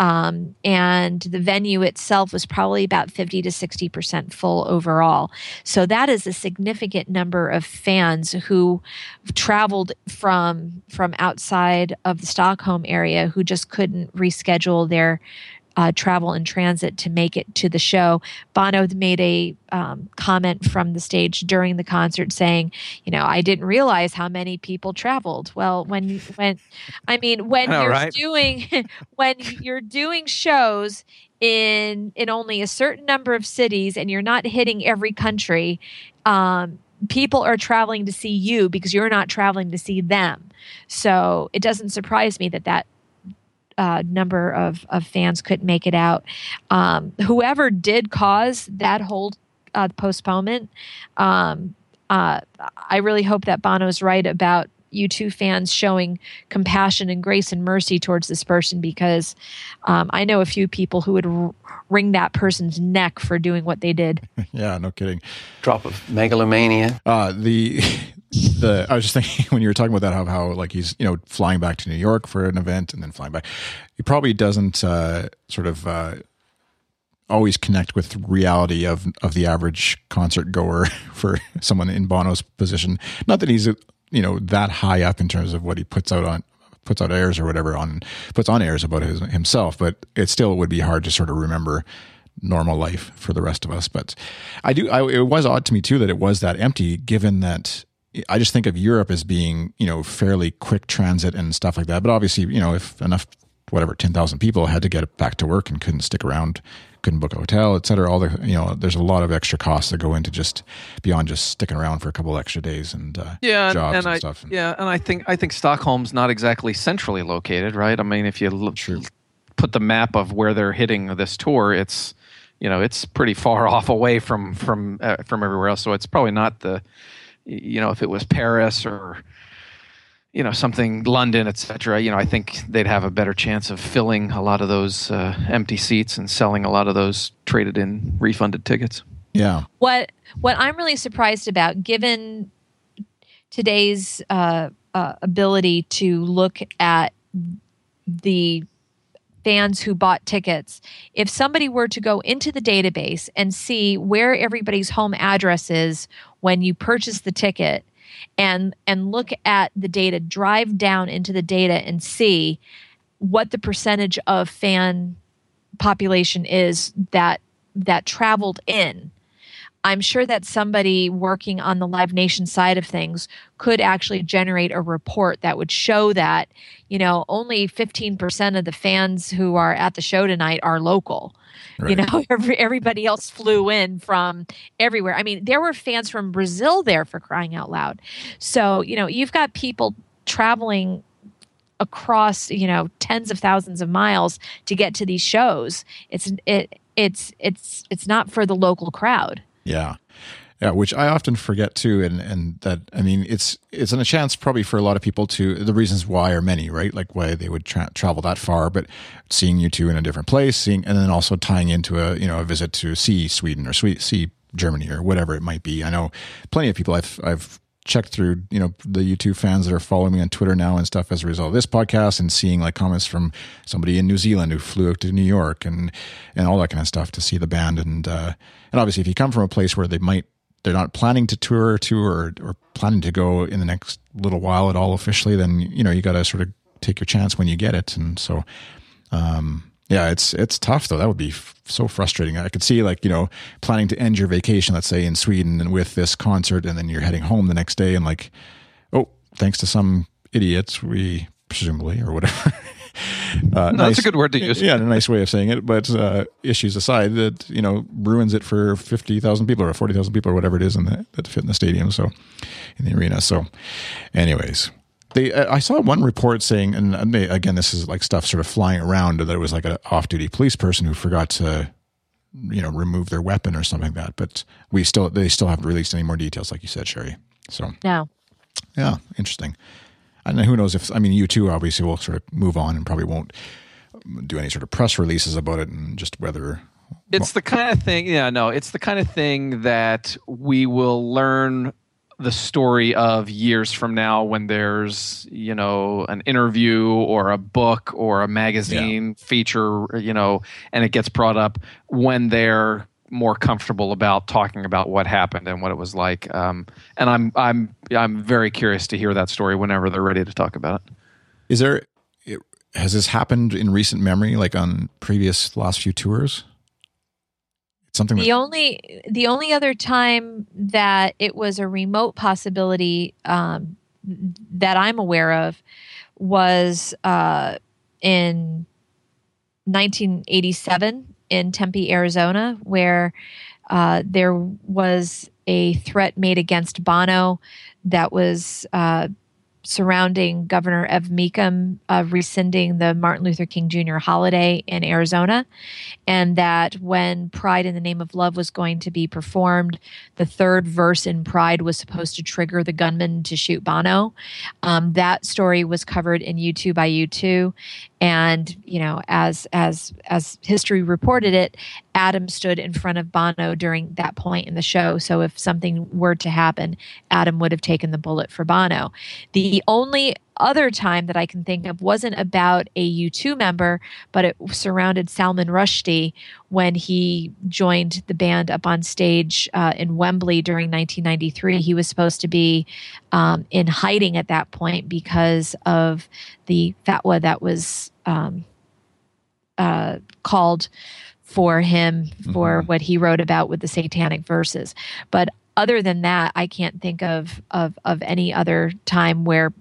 [0.00, 5.30] Um, and the venue itself was probably about 50 to 60% full overall.
[5.62, 8.82] So that is a significant number of fans who
[9.34, 15.20] traveled from from outside of the Stockholm area who just couldn't reschedule their
[15.76, 18.22] uh, travel and transit to make it to the show.
[18.52, 22.72] Bono made a um, comment from the stage during the concert saying,
[23.04, 26.58] "You know, I didn't realize how many people traveled." Well, when when
[27.08, 28.12] I mean when you're right?
[28.12, 28.66] doing
[29.16, 31.04] when you're doing shows
[31.40, 35.80] in in only a certain number of cities and you're not hitting every country.
[36.24, 40.50] Um, people are traveling to see you because you're not traveling to see them.
[40.88, 42.86] So it doesn't surprise me that that
[43.78, 46.24] uh, number of, of fans couldn't make it out.
[46.70, 49.32] Um, whoever did cause that whole
[49.74, 50.70] uh, postponement,
[51.16, 51.74] um,
[52.10, 52.40] uh,
[52.90, 56.18] I really hope that Bono's right about U2 fans showing
[56.48, 59.34] compassion and grace and mercy towards this person because
[59.84, 61.54] um, I know a few people who would r-
[61.90, 64.26] wring that person's neck for doing what they did.
[64.52, 65.20] yeah, no kidding.
[65.62, 67.00] Drop of megalomania.
[67.04, 67.80] Uh, the
[68.34, 70.94] the I was just thinking when you were talking about that how how like he's
[70.98, 73.46] you know flying back to New York for an event and then flying back,
[73.96, 75.86] he probably doesn't uh, sort of.
[75.86, 76.14] Uh,
[77.30, 82.98] always connect with reality of of the average concert goer for someone in Bono's position.
[83.26, 86.24] Not that he's you know that high up in terms of what he puts out
[86.24, 86.44] on
[86.84, 88.00] puts out airs or whatever on
[88.34, 91.36] puts on airs about his, himself, but it still would be hard to sort of
[91.36, 91.84] remember
[92.42, 93.88] normal life for the rest of us.
[93.88, 94.14] But
[94.62, 94.88] I do.
[94.90, 97.84] I, it was odd to me too that it was that empty, given that
[98.28, 101.86] I just think of Europe as being, you know, fairly quick transit and stuff like
[101.86, 102.02] that.
[102.02, 103.26] But obviously, you know, if enough,
[103.70, 106.62] whatever, 10,000 people had to get back to work and couldn't stick around,
[107.02, 109.58] couldn't book a hotel, et cetera, all the, you know, there's a lot of extra
[109.58, 110.62] costs that go into just
[111.02, 114.14] beyond just sticking around for a couple extra days and uh, yeah, jobs and, and,
[114.14, 114.44] I, stuff.
[114.48, 114.74] Yeah.
[114.78, 117.98] And I think, I think Stockholm's not exactly centrally located, right?
[117.98, 118.76] I mean, if you look,
[119.56, 122.14] put the map of where they're hitting this tour, it's,
[122.60, 125.80] you know, it's pretty far off away from, from, uh, from everywhere else.
[125.80, 126.80] So it's probably not the,
[127.44, 129.22] you know, if it was Paris or
[130.32, 132.00] you know something London, etc.
[132.00, 135.10] You know, I think they'd have a better chance of filling a lot of those
[135.10, 139.02] uh, empty seats and selling a lot of those traded in refunded tickets.
[139.32, 139.64] Yeah.
[139.78, 142.50] What what I'm really surprised about, given
[143.50, 147.12] today's uh, uh, ability to look at
[148.06, 148.64] the
[149.44, 150.80] fans who bought tickets,
[151.14, 156.08] if somebody were to go into the database and see where everybody's home address is
[156.40, 157.84] when you purchase the ticket
[158.38, 162.58] and and look at the data, drive down into the data and see
[163.18, 165.16] what the percentage of fan
[165.78, 167.40] population is that
[167.74, 169.10] that traveled in
[169.84, 173.28] I'm sure that somebody working on the Live Nation side of things
[173.58, 176.48] could actually generate a report that would show that,
[176.88, 181.34] you know, only 15% of the fans who are at the show tonight are local.
[181.78, 181.90] Right.
[181.90, 184.46] You know, every, everybody else flew in from
[184.80, 185.14] everywhere.
[185.14, 188.00] I mean, there were fans from Brazil there for crying out loud.
[188.38, 191.04] So, you know, you've got people traveling
[191.78, 195.84] across, you know, tens of thousands of miles to get to these shows.
[196.08, 199.42] It's it it's it's it's not for the local crowd.
[199.64, 199.96] Yeah.
[200.62, 204.04] Yeah, which I often forget too, and and that I mean it's it's an a
[204.04, 206.94] chance probably for a lot of people to the reasons why are many, right?
[206.94, 208.86] Like why they would tra- travel that far, but
[209.28, 212.40] seeing U2 in a different place, seeing and then also tying into a you know
[212.40, 215.82] a visit to see Sweden or see Germany or whatever it might be.
[215.82, 216.12] I know
[216.52, 220.12] plenty of people I've I've checked through you know the U2 fans that are following
[220.12, 222.74] me on Twitter now and stuff as a result of this podcast and seeing like
[222.74, 223.32] comments from
[223.66, 225.92] somebody in New Zealand who flew out to New York and
[226.34, 228.32] and all that kind of stuff to see the band and uh,
[228.72, 230.24] and obviously if you come from a place where they might
[230.64, 234.40] they're not planning to tour to or or planning to go in the next little
[234.40, 237.38] while at all officially, then you know you got to sort of take your chance
[237.38, 237.96] when you get it.
[237.96, 238.44] And so,
[239.12, 240.98] um, yeah, it's it's tough though.
[240.98, 242.36] That would be f- so frustrating.
[242.36, 243.28] I could see like you know
[243.60, 246.88] planning to end your vacation, let's say in Sweden, and with this concert, and then
[246.88, 248.30] you're heading home the next day, and like,
[248.92, 252.52] oh, thanks to some idiots, we presumably or whatever
[253.52, 254.62] Uh, no, nice, that's a good word to use.
[254.62, 255.66] Yeah, a nice way of saying it.
[255.66, 259.92] But uh, issues aside, that you know ruins it for fifty thousand people or forty
[259.92, 261.90] thousand people or whatever it is in the, that fit in the stadium.
[261.90, 262.10] So
[262.78, 263.20] in the arena.
[263.20, 263.46] So,
[264.14, 264.70] anyways,
[265.14, 268.26] they uh, I saw one report saying, and uh, they, again, this is like stuff
[268.26, 271.72] sort of flying around that it was like an off-duty police person who forgot to
[272.50, 274.16] you know remove their weapon or something like that.
[274.16, 277.16] But we still they still haven't released any more details, like you said, Sherry.
[277.48, 278.08] So no.
[278.76, 279.56] Yeah, interesting.
[280.26, 283.04] And who knows if I mean U2 obviously will sort of move on and probably
[283.04, 283.32] won't
[284.26, 286.60] do any sort of press releases about it and just whether
[287.10, 291.12] it's the kind of thing yeah no it's the kind of thing that we will
[291.12, 291.72] learn
[292.18, 297.92] the story of years from now when there's you know an interview or a book
[297.94, 299.24] or a magazine yeah.
[299.24, 300.42] feature you know
[300.72, 301.58] and it gets brought up
[301.88, 306.34] when they're more comfortable about talking about what happened and what it was like.
[306.34, 310.32] Um, and I'm I'm I'm very curious to hear that story whenever they're ready to
[310.32, 310.92] talk about it.
[311.48, 311.82] Is there
[312.74, 316.44] has this happened in recent memory, like on previous last few tours?
[317.94, 323.76] Something the only the only other time that it was a remote possibility um,
[324.52, 325.62] that I'm aware of
[326.18, 327.58] was uh,
[328.00, 328.66] in
[329.66, 333.12] 1987 in Tempe, Arizona, where
[333.70, 337.40] uh, there was a threat made against Bono
[337.84, 339.08] that was uh,
[339.64, 343.96] surrounding Governor Ev Mecham uh, rescinding the Martin Luther King Jr.
[343.96, 345.46] holiday in Arizona,
[346.06, 349.78] and that when Pride in the Name of Love was going to be performed,
[350.16, 354.14] the third verse in Pride was supposed to trigger the gunman to shoot Bono.
[354.62, 357.52] Um, that story was covered in U2 by U2,
[358.04, 361.56] and you know, as as as history reported it,
[361.94, 364.98] Adam stood in front of Bono during that point in the show.
[364.98, 366.76] So if something were to happen,
[367.10, 368.92] Adam would have taken the bullet for Bono.
[369.32, 373.80] The only other time that I can think of wasn't about a U2 member,
[374.12, 376.12] but it surrounded Salman Rushdie
[376.50, 381.62] when he joined the band up on stage uh, in Wembley during 1993.
[381.62, 382.66] He was supposed to be
[383.12, 386.06] um, in hiding at that point because of
[386.46, 388.44] the fatwa that was um,
[389.58, 390.68] uh, called
[391.22, 392.66] for him for mm-hmm.
[392.66, 394.74] what he wrote about with the satanic verses.
[395.10, 399.52] But other than that, I can't think of of of any other time where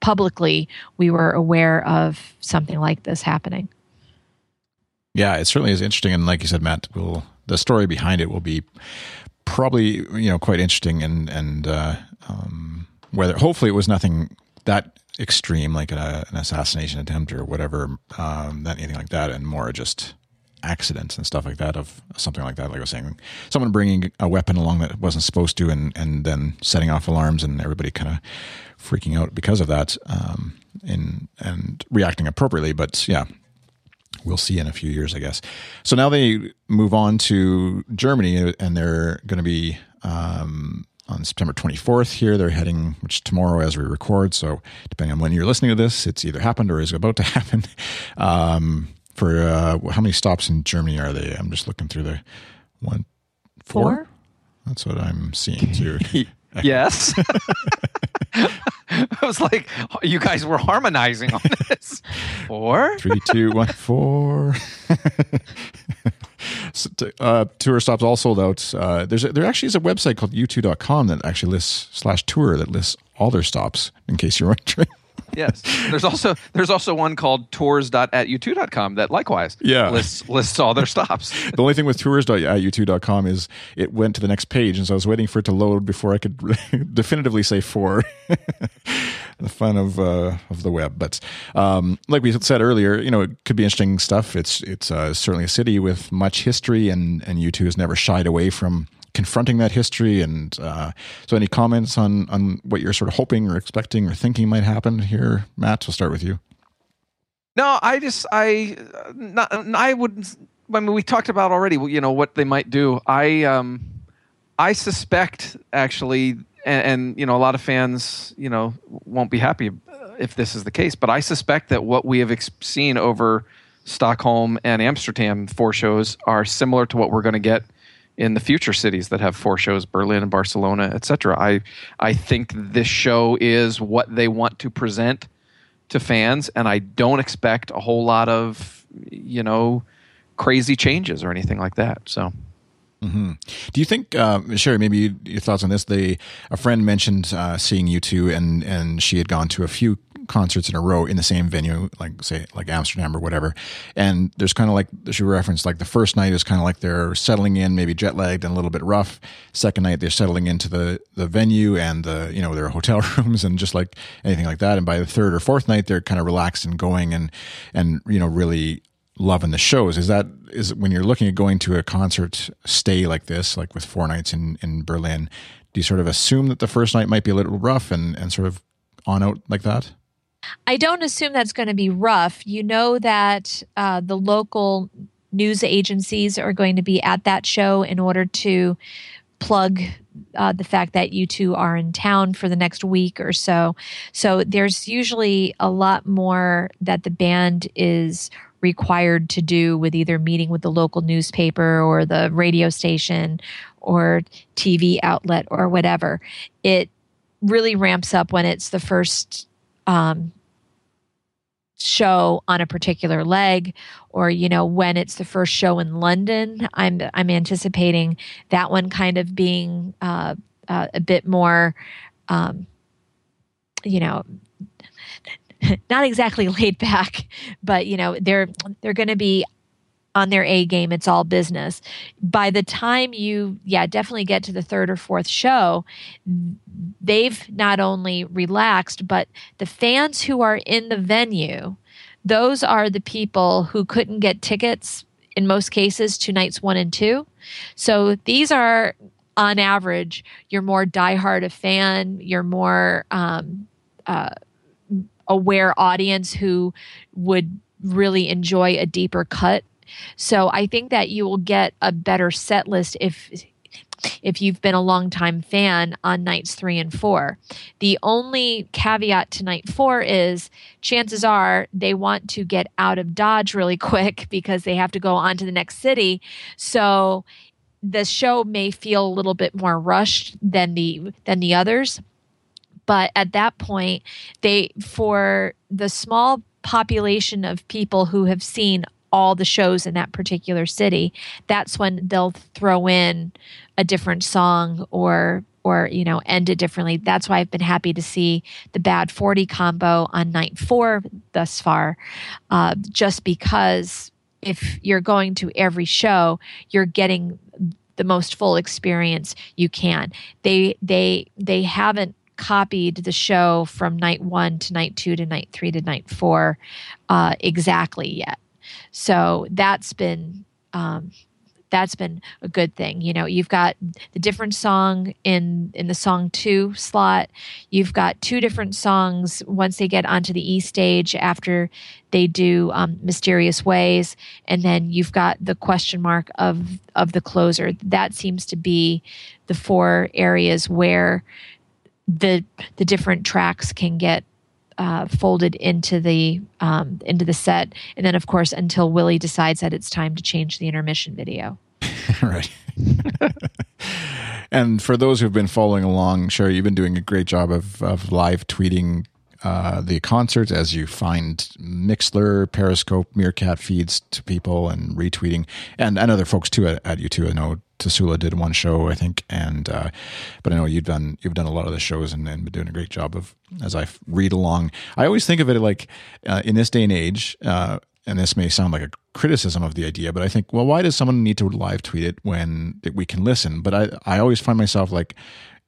[0.00, 3.68] publicly we were aware of something like this happening.
[5.14, 8.30] Yeah, it certainly is interesting, and like you said, Matt, will the story behind it
[8.30, 8.62] will be
[9.44, 11.96] probably you know quite interesting, and and uh,
[12.28, 17.98] um, whether hopefully it was nothing that extreme like a, an assassination attempt or whatever,
[18.16, 20.14] um, anything like that, and more just
[20.62, 23.18] accidents and stuff like that of something like that like i was saying.
[23.50, 27.44] Someone bringing a weapon along that wasn't supposed to and and then setting off alarms
[27.44, 28.18] and everybody kind of
[28.78, 33.24] freaking out because of that um and and reacting appropriately but yeah
[34.24, 35.40] we'll see in a few years i guess.
[35.84, 41.52] So now they move on to germany and they're going to be um on September
[41.52, 42.36] 24th here.
[42.36, 44.34] They're heading, which tomorrow as we record.
[44.34, 47.22] So depending on when you're listening to this, it's either happened or is about to
[47.34, 47.64] happen.
[48.16, 51.34] Um, for uh, how many stops in Germany are they?
[51.34, 52.20] I'm just looking through the
[52.80, 53.04] one
[53.64, 53.82] four.
[53.82, 54.08] four?
[54.66, 55.98] That's what I'm seeing too.
[56.62, 57.14] yes.
[58.34, 59.68] I was like,
[60.02, 62.00] you guys were harmonizing on this.
[62.46, 64.54] Four, three, two, one, four.
[67.20, 68.74] Uh, tour stops all sold out.
[68.74, 72.56] Uh, there's a, there actually is a website called u2.com that actually lists slash tour
[72.56, 74.88] that lists all their stops in case you're wondering
[75.34, 75.62] yes.
[75.90, 79.90] There's also there's also one called tours.atu2.com that likewise yeah.
[79.90, 81.30] lists lists all their stops.
[81.50, 84.96] the only thing with tours.atu2.com is it went to the next page, and so I
[84.96, 86.36] was waiting for it to load before I could
[86.94, 88.04] definitively say four.
[89.38, 91.20] the fun of uh, of the web, but
[91.54, 94.36] um, like we said earlier, you know, it could be interesting stuff.
[94.36, 98.26] It's it's uh, certainly a city with much history, and and U2 has never shied
[98.26, 98.88] away from
[99.18, 100.22] confronting that history.
[100.22, 100.92] And uh,
[101.26, 104.62] so, any comments on on what you're sort of hoping or expecting or thinking might
[104.62, 105.84] happen here, Matt?
[105.86, 106.38] We'll start with you.
[107.56, 108.76] No, I just I
[109.16, 110.24] not, I would.
[110.72, 111.76] I mean, we talked about already.
[111.76, 113.00] You know what they might do.
[113.08, 113.80] I um
[114.56, 118.72] I suspect actually, and, and you know, a lot of fans, you know,
[119.04, 119.72] won't be happy
[120.20, 120.94] if this is the case.
[120.94, 123.44] But I suspect that what we have ex- seen over
[123.84, 127.64] Stockholm and Amsterdam four shows are similar to what we're going to get
[128.18, 131.60] in the future cities that have four shows berlin and barcelona etc i
[132.00, 135.26] i think this show is what they want to present
[135.88, 139.82] to fans and i don't expect a whole lot of you know
[140.36, 142.32] crazy changes or anything like that so
[143.02, 143.32] Mm-hmm.
[143.72, 144.78] Do you think, uh, Sherry?
[144.78, 145.86] Maybe your thoughts on this?
[145.88, 146.18] A
[146.56, 150.76] friend mentioned uh, seeing U2, and and she had gone to a few concerts in
[150.76, 153.54] a row in the same venue, like say like Amsterdam or whatever.
[153.96, 156.80] And there's kind of like she referenced, like the first night is kind of like
[156.80, 159.20] they're settling in, maybe jet lagged and a little bit rough.
[159.52, 163.42] Second night they're settling into the the venue and the you know their hotel rooms
[163.42, 164.76] and just like anything like that.
[164.76, 167.32] And by the third or fourth night they're kind of relaxed and going and
[167.74, 168.82] and you know really
[169.18, 169.98] loving the shows.
[169.98, 173.74] Is that is when you're looking at going to a concert stay like this, like
[173.74, 175.28] with four nights in in Berlin?
[175.72, 178.16] Do you sort of assume that the first night might be a little rough and
[178.16, 178.62] and sort of
[179.06, 179.92] on out like that?
[180.66, 182.46] I don't assume that's going to be rough.
[182.46, 184.88] You know that uh, the local
[185.32, 188.76] news agencies are going to be at that show in order to
[189.40, 189.80] plug
[190.34, 193.76] uh, the fact that U2 are in town for the next week or so.
[194.12, 198.30] So there's usually a lot more that the band is
[198.60, 203.40] required to do with either meeting with the local newspaper or the radio station
[203.80, 204.22] or
[204.56, 206.20] TV outlet or whatever.
[206.62, 206.90] It
[207.40, 209.46] really ramps up when it's the first
[209.86, 210.32] um,
[211.78, 213.74] show on a particular leg
[214.10, 218.16] or you know when it's the first show in london i'm i'm anticipating
[218.48, 220.34] that one kind of being uh,
[220.66, 221.74] uh, a bit more
[222.28, 222.66] um,
[223.84, 224.24] you know
[225.90, 227.26] not exactly laid back,
[227.62, 228.48] but you know they're
[228.80, 229.44] they're going to be
[230.14, 230.90] on their A game.
[230.90, 231.80] It's all business.
[232.20, 235.84] By the time you, yeah, definitely get to the third or fourth show,
[237.00, 239.28] they've not only relaxed, but
[239.58, 241.76] the fans who are in the venue,
[242.24, 245.04] those are the people who couldn't get tickets
[245.36, 247.26] in most cases to nights one and two.
[247.76, 248.96] So these are,
[249.36, 253.68] on average, you're more diehard a fan, you're more um,
[254.06, 254.30] uh,
[255.28, 256.72] aware audience who
[257.14, 259.64] would really enjoy a deeper cut.
[260.16, 263.30] So I think that you will get a better set list if
[264.22, 267.36] if you've been a long-time fan on nights three and four.
[267.80, 270.50] The only caveat to night four is
[270.80, 275.00] chances are they want to get out of Dodge really quick because they have to
[275.00, 276.20] go on to the next city.
[276.56, 277.24] So
[277.82, 282.00] the show may feel a little bit more rushed than the than the others
[282.88, 284.02] but at that point,
[284.40, 290.12] they, for the small population of people who have seen all the shows in that
[290.12, 291.12] particular city,
[291.48, 293.32] that's when they'll throw in
[293.76, 296.96] a different song or or you know end it differently.
[296.96, 301.60] That's why I've been happy to see the Bad Forty combo on night four thus
[301.60, 301.98] far,
[302.50, 304.10] uh, just because
[304.40, 307.38] if you're going to every show, you're getting
[307.96, 310.10] the most full experience you can.
[310.42, 315.48] They they they haven't copied the show from night one to night two to night
[315.52, 316.56] three to night four
[317.10, 318.38] uh, exactly yet.
[318.92, 321.10] So that's been um,
[321.70, 323.00] that's been a good thing.
[323.00, 323.76] You know, you've got
[324.12, 327.30] the different song in in the song two slot.
[327.70, 331.68] You've got two different songs once they get onto the E stage after
[332.10, 334.16] they do um, mysterious ways,
[334.46, 337.72] and then you've got the question mark of of the closer.
[337.82, 339.02] That seems to be
[339.46, 341.22] the four areas where
[342.08, 342.42] the
[342.76, 344.24] the different tracks can get
[344.78, 349.60] uh, folded into the um, into the set, and then of course until Willie decides
[349.60, 351.58] that it's time to change the intermission video.
[352.22, 352.50] right.
[354.50, 357.82] and for those who've been following along, Sherry, you've been doing a great job of
[357.82, 359.04] of live tweeting
[359.44, 365.46] uh, the concerts as you find Mixlr, Periscope, Meerkat feeds to people and retweeting,
[365.78, 367.30] and, and other folks too at, at U2.
[367.30, 369.90] I know Tasula did one show, I think, and uh,
[370.42, 372.52] but I know you've done you've done a lot of the shows and, and been
[372.52, 374.70] doing a great job of as I read along.
[374.96, 375.86] I always think of it like
[376.26, 379.74] uh, in this day and age, uh, and this may sound like a criticism of
[379.74, 382.80] the idea, but I think, well, why does someone need to live tweet it when
[382.94, 383.62] we can listen?
[383.62, 385.14] But I I always find myself like,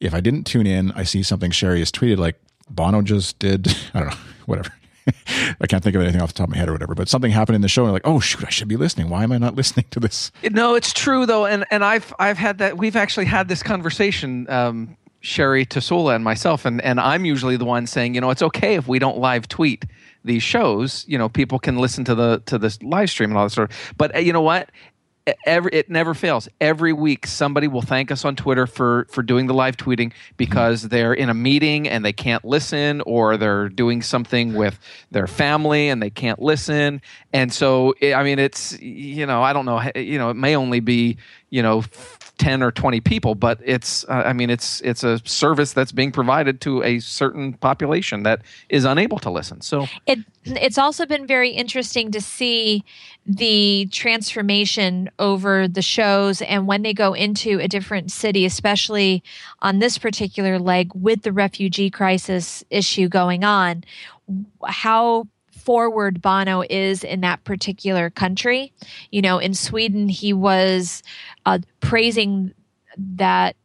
[0.01, 3.69] if I didn't tune in, I see something Sherry has tweeted, like Bono just did,
[3.95, 4.73] I don't know, whatever.
[5.61, 7.31] I can't think of anything off the top of my head or whatever, but something
[7.31, 9.09] happened in the show and like, oh shoot, I should be listening.
[9.09, 10.31] Why am I not listening to this?
[10.51, 12.79] No, it's true though, and and I've I've had that.
[12.79, 14.49] We've actually had this conversation.
[14.51, 18.41] Um, Sherry Tasula and myself, and, and I'm usually the one saying, you know, it's
[18.41, 19.85] okay if we don't live tweet
[20.25, 21.05] these shows.
[21.07, 23.71] You know, people can listen to the to this live stream and all that sort
[23.71, 23.95] of.
[23.99, 24.71] But uh, you know what?
[25.45, 26.49] Every it never fails.
[26.61, 30.89] Every week, somebody will thank us on Twitter for for doing the live tweeting because
[30.89, 34.79] they're in a meeting and they can't listen, or they're doing something with
[35.11, 37.03] their family and they can't listen.
[37.33, 40.81] And so, I mean, it's you know, I don't know, you know, it may only
[40.81, 41.19] be
[41.51, 41.83] you know
[42.41, 46.11] 10 or 20 people but it's uh, i mean it's it's a service that's being
[46.11, 51.27] provided to a certain population that is unable to listen so it it's also been
[51.27, 52.83] very interesting to see
[53.27, 59.23] the transformation over the shows and when they go into a different city especially
[59.61, 63.85] on this particular leg with the refugee crisis issue going on
[64.67, 65.27] how
[65.61, 68.73] forward Bono is in that particular country.
[69.11, 71.03] You know, in Sweden, he was
[71.51, 72.53] uh, praising
[72.97, 73.57] that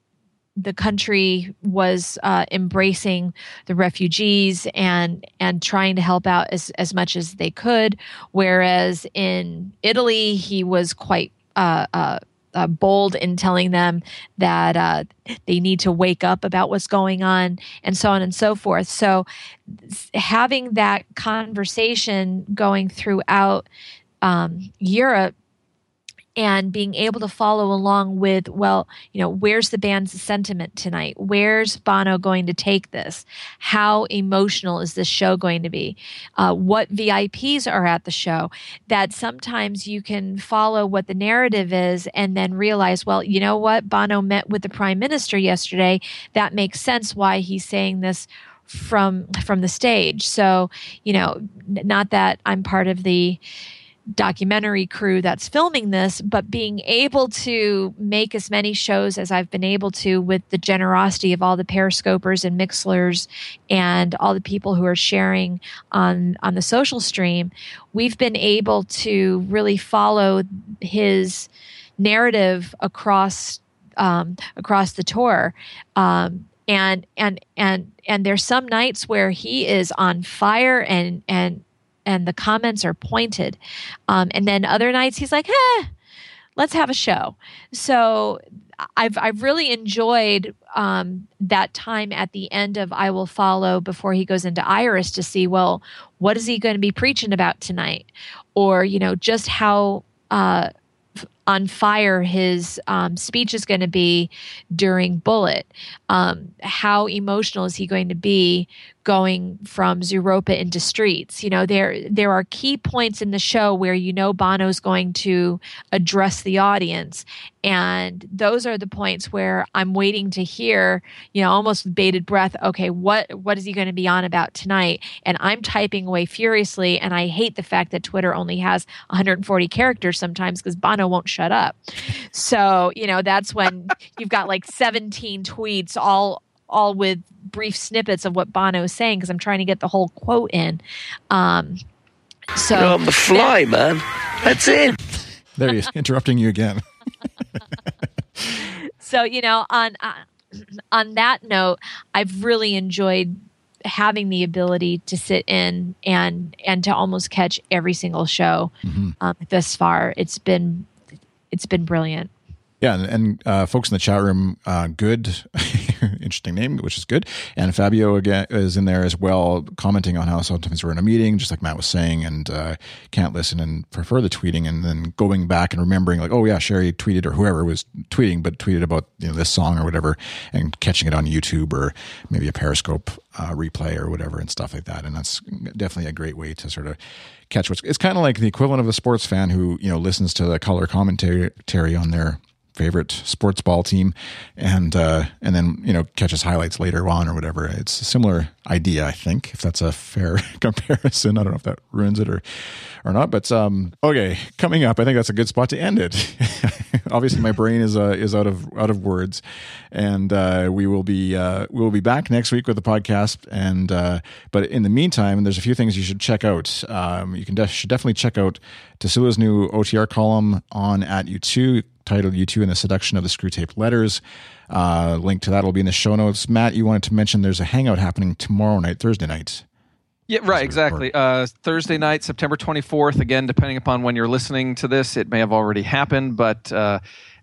[0.57, 3.33] the country was uh, embracing
[3.65, 7.97] the refugees and and trying to help out as, as much as they could.
[8.31, 12.19] Whereas in Italy, he was quite uh, uh,
[12.53, 14.01] uh, bold in telling them
[14.37, 15.03] that uh,
[15.45, 18.87] they need to wake up about what's going on and so on and so forth.
[18.87, 19.25] So,
[20.13, 23.67] having that conversation going throughout
[24.21, 25.35] um, Europe
[26.35, 31.15] and being able to follow along with, well, you know, where's the band's sentiment tonight?
[31.17, 33.25] Where's Bono going to take this?
[33.59, 35.95] How emotional is this show going to be?
[36.37, 38.51] Uh, what VIPs are at the show?
[38.87, 43.57] That sometimes you can follow what the narrative is and then realize, well, you know
[43.57, 43.89] what?
[43.89, 46.01] Bono met with the prime minister yesterday.
[46.33, 48.27] That makes sense why he's saying this
[48.65, 50.27] from from the stage.
[50.27, 50.69] So,
[51.03, 53.39] you know, not that I'm part of the
[54.13, 59.49] documentary crew that's filming this, but being able to make as many shows as I've
[59.49, 63.27] been able to with the generosity of all the periscopers and mixlers
[63.69, 65.59] and all the people who are sharing
[65.91, 67.51] on on the social stream,
[67.93, 70.43] we've been able to really follow
[70.81, 71.49] his
[71.97, 73.59] narrative across
[73.97, 75.53] um, across the tour.
[75.95, 81.63] Um, and and and and there's some nights where he is on fire and and
[82.05, 83.57] and the comments are pointed.
[84.07, 85.49] Um, and then other nights he's like,
[86.55, 87.35] let's have a show.
[87.71, 88.39] So
[88.97, 94.13] I've I've really enjoyed um, that time at the end of I Will Follow before
[94.13, 95.81] he goes into Iris to see well
[96.17, 98.11] what is he going to be preaching about tonight,
[98.53, 100.69] or you know just how uh,
[101.47, 104.29] on fire his um, speech is going to be
[104.75, 105.65] during Bullet.
[106.09, 108.67] Um, how emotional is he going to be
[109.05, 111.41] going from Zooropa into Streets?
[111.41, 115.13] You know, there there are key points in the show where you know Bono's going
[115.13, 115.61] to
[115.93, 117.23] address the audience,
[117.63, 121.01] and those are the points where I'm waiting to hear,
[121.33, 122.55] you know, almost with bated breath.
[122.61, 125.01] Okay, what what is he going to be on about tonight?
[125.23, 129.67] And I'm typing away furiously, and I hate the fact that Twitter only has 140
[129.69, 131.77] characters sometimes because Bono won't shut up.
[132.31, 133.87] So, you know, that's when
[134.19, 139.19] you've got like 17 tweets all all with brief snippets of what Bono is saying
[139.19, 140.81] because I'm trying to get the whole quote in.
[141.29, 141.77] Um,
[142.55, 144.01] so You're on the fly, man.
[144.43, 144.95] That's it.
[145.57, 146.81] There he is, interrupting you again.
[148.99, 150.13] so you know, on uh,
[150.91, 151.79] on that note,
[152.13, 153.39] I've really enjoyed
[153.83, 159.11] having the ability to sit in and and to almost catch every single show mm-hmm.
[159.21, 160.13] um, thus far.
[160.17, 160.85] It's been
[161.51, 162.29] it's been brilliant.
[162.81, 165.43] Yeah, and, and uh, folks in the chat room, uh, good,
[166.21, 167.25] interesting name, which is good.
[167.55, 171.01] And Fabio again is in there as well, commenting on how sometimes we're in a
[171.01, 172.75] meeting, just like Matt was saying, and uh,
[173.11, 176.59] can't listen and prefer the tweeting, and then going back and remembering, like, oh yeah,
[176.59, 180.17] Sherry tweeted or whoever was tweeting, but tweeted about you know this song or whatever,
[180.53, 181.93] and catching it on YouTube or
[182.29, 185.05] maybe a Periscope uh, replay or whatever and stuff like that.
[185.05, 185.41] And that's
[185.75, 186.97] definitely a great way to sort of
[187.49, 187.83] catch what's.
[187.83, 190.45] It's kind of like the equivalent of a sports fan who you know listens to
[190.45, 191.51] the color commentary
[191.95, 192.39] on their
[192.75, 194.13] favorite sports ball team,
[194.57, 197.65] and uh, and then you know catches highlights later on or whatever.
[197.65, 201.37] It's a similar idea, I think, if that's a fair comparison.
[201.37, 202.41] I don't know if that ruins it or
[203.03, 205.99] or not, but um, okay, coming up, I think that's a good spot to end
[205.99, 206.35] it.
[207.11, 209.41] Obviously, my brain is uh, is out of out of words,
[209.91, 213.47] and uh, we will be uh, we will be back next week with the podcast.
[213.51, 214.19] And uh,
[214.51, 216.83] but in the meantime, there's a few things you should check out.
[216.89, 218.59] Um, you can should definitely check out
[218.99, 223.77] Tassoula's new OTR column on at U2 titled U2 and the Seduction of the Screwtape
[223.77, 224.21] Letters.
[224.69, 226.47] Uh, link to that will be in the show notes.
[226.47, 229.63] Matt, you wanted to mention there's a hangout happening tomorrow night, Thursday night.
[230.27, 231.13] Yeah, right, exactly.
[231.13, 233.19] Uh, Thursday night, September 24th.
[233.19, 236.99] Again, depending upon when you're listening to this, it may have already happened, but uh,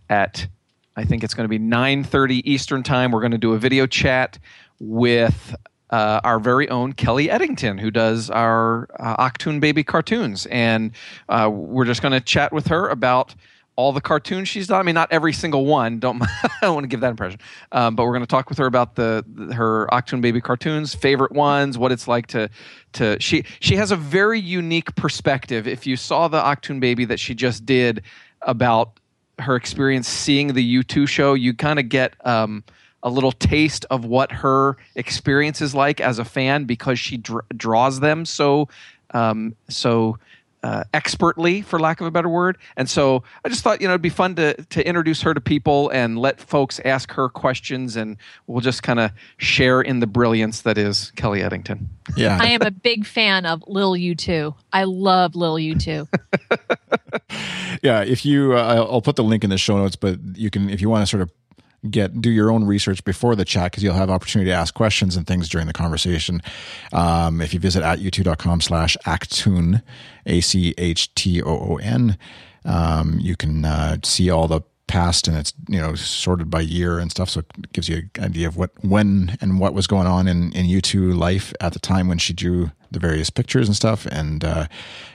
[0.08, 0.48] at
[0.96, 3.12] I think it's going to be 9:30 Eastern time.
[3.12, 4.38] We're going to do a video chat
[4.80, 5.54] with
[5.90, 10.90] uh, our very own Kelly Eddington, who does our uh, Achtung Baby cartoons, and
[11.28, 13.34] uh, we're just going to chat with her about
[13.76, 14.80] all the cartoons she's done.
[14.80, 15.98] I mean, not every single one.
[15.98, 17.40] Don't I don't want to give that impression.
[17.72, 20.94] Um, but we're going to talk with her about the, the her Achtung Baby cartoons,
[20.94, 22.50] favorite ones, what it's like to
[22.94, 25.66] to she she has a very unique perspective.
[25.66, 28.02] If you saw the Achtung Baby that she just did
[28.42, 28.98] about
[29.38, 32.62] her experience seeing the U2 show, you kind of get um,
[33.02, 37.44] a little taste of what her experience is like as a fan because she dr-
[37.56, 38.68] draws them so
[39.14, 40.18] um, so
[40.62, 42.58] uh, expertly, for lack of a better word.
[42.76, 45.40] And so I just thought, you know, it'd be fun to to introduce her to
[45.40, 50.06] people and let folks ask her questions, and we'll just kind of share in the
[50.06, 51.88] brilliance that is Kelly Eddington.
[52.16, 54.54] Yeah, I am a big fan of Lil U2.
[54.72, 56.08] I love Lil U2.
[57.82, 58.02] yeah.
[58.02, 60.70] If you, uh, I'll I'll put the link in the show notes, but you can,
[60.70, 61.30] if you want to sort of
[61.90, 65.16] get do your own research before the chat because you'll have opportunity to ask questions
[65.16, 66.42] and things during the conversation.
[66.92, 69.82] Um, if you visit at u2.com slash achtoon,
[70.26, 72.16] a-c-h-t-o-o-n
[72.64, 76.98] um, you can uh, see all the past and it's you know sorted by year
[76.98, 77.30] and stuff.
[77.30, 80.52] So it gives you an idea of what when and what was going on in
[80.52, 84.06] in u2 life at the time when she drew the various pictures and stuff.
[84.06, 84.66] And uh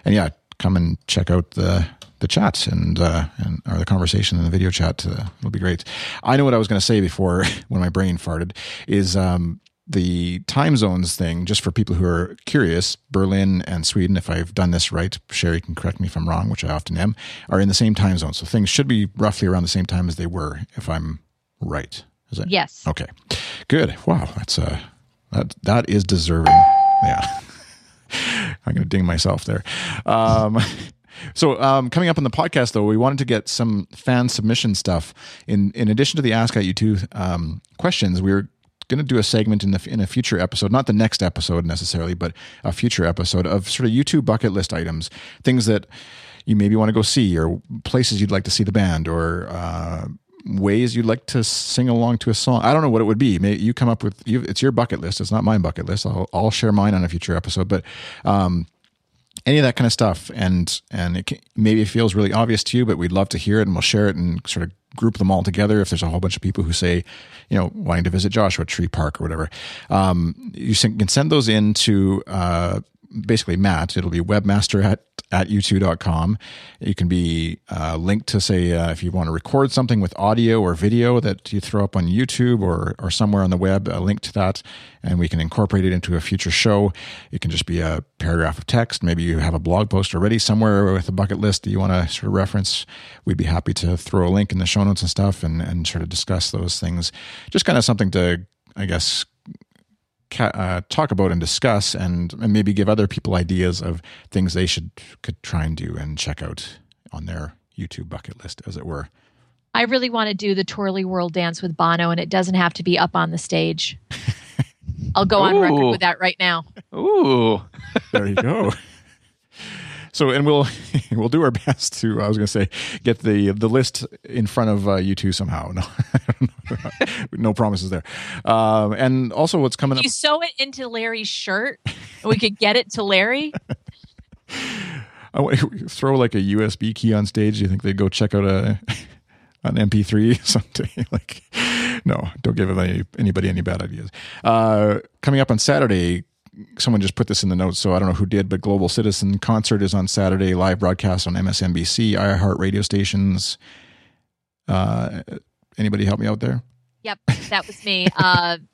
[0.04, 1.88] and yeah come and check out the
[2.20, 5.06] the chat and uh, and or the conversation in the video chat.
[5.06, 5.84] Uh, it'll be great.
[6.24, 8.56] I know what I was going to say before when my brain farted
[8.88, 11.46] is um, the time zones thing.
[11.46, 15.62] Just for people who are curious, Berlin and Sweden, if I've done this right, Sherry
[15.62, 17.16] can correct me if I'm wrong, which I often am,
[17.50, 18.34] are in the same time zone.
[18.34, 21.20] So things should be roughly around the same time as they were, if I'm
[21.62, 22.04] right.
[22.32, 22.50] Is it?
[22.50, 22.86] Yes.
[22.88, 23.08] Okay.
[23.68, 23.96] Good.
[24.06, 24.30] Wow.
[24.36, 24.80] That's uh
[25.32, 26.54] that that is deserving.
[27.04, 27.26] Yeah.
[28.66, 29.64] I'm going to ding myself there.
[30.06, 30.60] Um,
[31.34, 34.76] so um, coming up on the podcast, though, we wanted to get some fan submission
[34.76, 35.14] stuff.
[35.48, 36.66] In in addition to the Ask at
[37.14, 38.50] um, questions, we are
[38.88, 41.66] going to do a segment in the in a future episode, not the next episode
[41.66, 45.10] necessarily, but a future episode of sort of U2 bucket list items,
[45.44, 45.86] things that
[46.46, 49.48] you maybe want to go see, or places you'd like to see the band, or
[49.50, 50.08] uh,
[50.46, 52.62] ways you'd like to sing along to a song.
[52.64, 53.38] I don't know what it would be.
[53.40, 55.20] Maybe you come up with you, it's your bucket list.
[55.20, 56.06] It's not my bucket list.
[56.06, 57.84] I'll, I'll share mine on a future episode, but
[58.24, 58.68] um,
[59.48, 60.30] any of that kind of stuff.
[60.36, 63.38] And and it can, maybe it feels really obvious to you, but we'd love to
[63.40, 65.82] hear it, and we'll share it and sort of group them all together.
[65.82, 67.04] If there's a whole bunch of people who say,
[67.50, 69.50] you know, wanting to visit Joshua Tree Park or whatever,
[69.90, 72.82] um, you can send those in to uh,
[73.26, 73.98] basically Matt.
[73.98, 76.38] It'll be webmaster at at u2.com.
[76.80, 80.18] You can be uh, linked to, say, uh, if you want to record something with
[80.18, 83.90] audio or video that you throw up on YouTube or, or somewhere on the web,
[83.90, 84.62] a link to that,
[85.04, 86.94] and we can incorporate it into a future show.
[87.32, 89.04] It can just be a paragraph of text.
[89.04, 91.92] Maybe you have a blog post already somewhere with a bucket list that you want
[91.92, 92.86] to sort of reference.
[93.26, 95.86] We'd be happy to throw a link in the show notes and stuff and, and
[95.86, 97.12] sort of discuss those things.
[97.50, 99.26] Just kind of something to, I guess,
[100.40, 104.02] uh, talk about and discuss, and, and maybe give other people ideas of
[104.32, 106.80] things they should could try and do and check out
[107.12, 109.10] on their U2 bucket list, as it were.
[109.74, 112.74] I really want to do the Twirly World dance with Bono, and it doesn't have
[112.76, 113.98] to be up on the stage.
[115.16, 116.66] I'll go on record with that right now.
[116.96, 117.62] Ooh,
[118.12, 118.72] there you go.
[120.18, 120.66] So, and we'll
[121.12, 122.20] we'll do our best to.
[122.20, 122.70] I was going to say
[123.04, 125.72] get the the list in front of uh, U2 somehow.
[126.70, 126.78] No,
[127.32, 128.04] no promises there.
[128.44, 130.04] Um, and also, what's coming up?
[130.04, 131.80] You sew it into Larry's shirt.
[132.26, 133.54] we could get it to Larry.
[135.34, 135.56] I
[135.88, 137.58] throw like a USB key on stage.
[137.58, 138.82] Do you think they'd go check out a
[139.64, 141.06] an MP3 someday?
[141.12, 141.42] like,
[142.06, 144.10] no, don't give any, anybody any bad ideas.
[144.44, 146.26] Uh, coming up on Saturday,
[146.78, 148.90] someone just put this in the notes, so I don't know who did, but Global
[148.90, 153.58] Citizen concert is on Saturday, live broadcast on MSNBC, iHeart radio stations.
[154.68, 155.24] Uh,
[155.78, 156.64] anybody help me out there?
[157.04, 158.08] Yep, that was me.
[158.18, 158.58] Uh,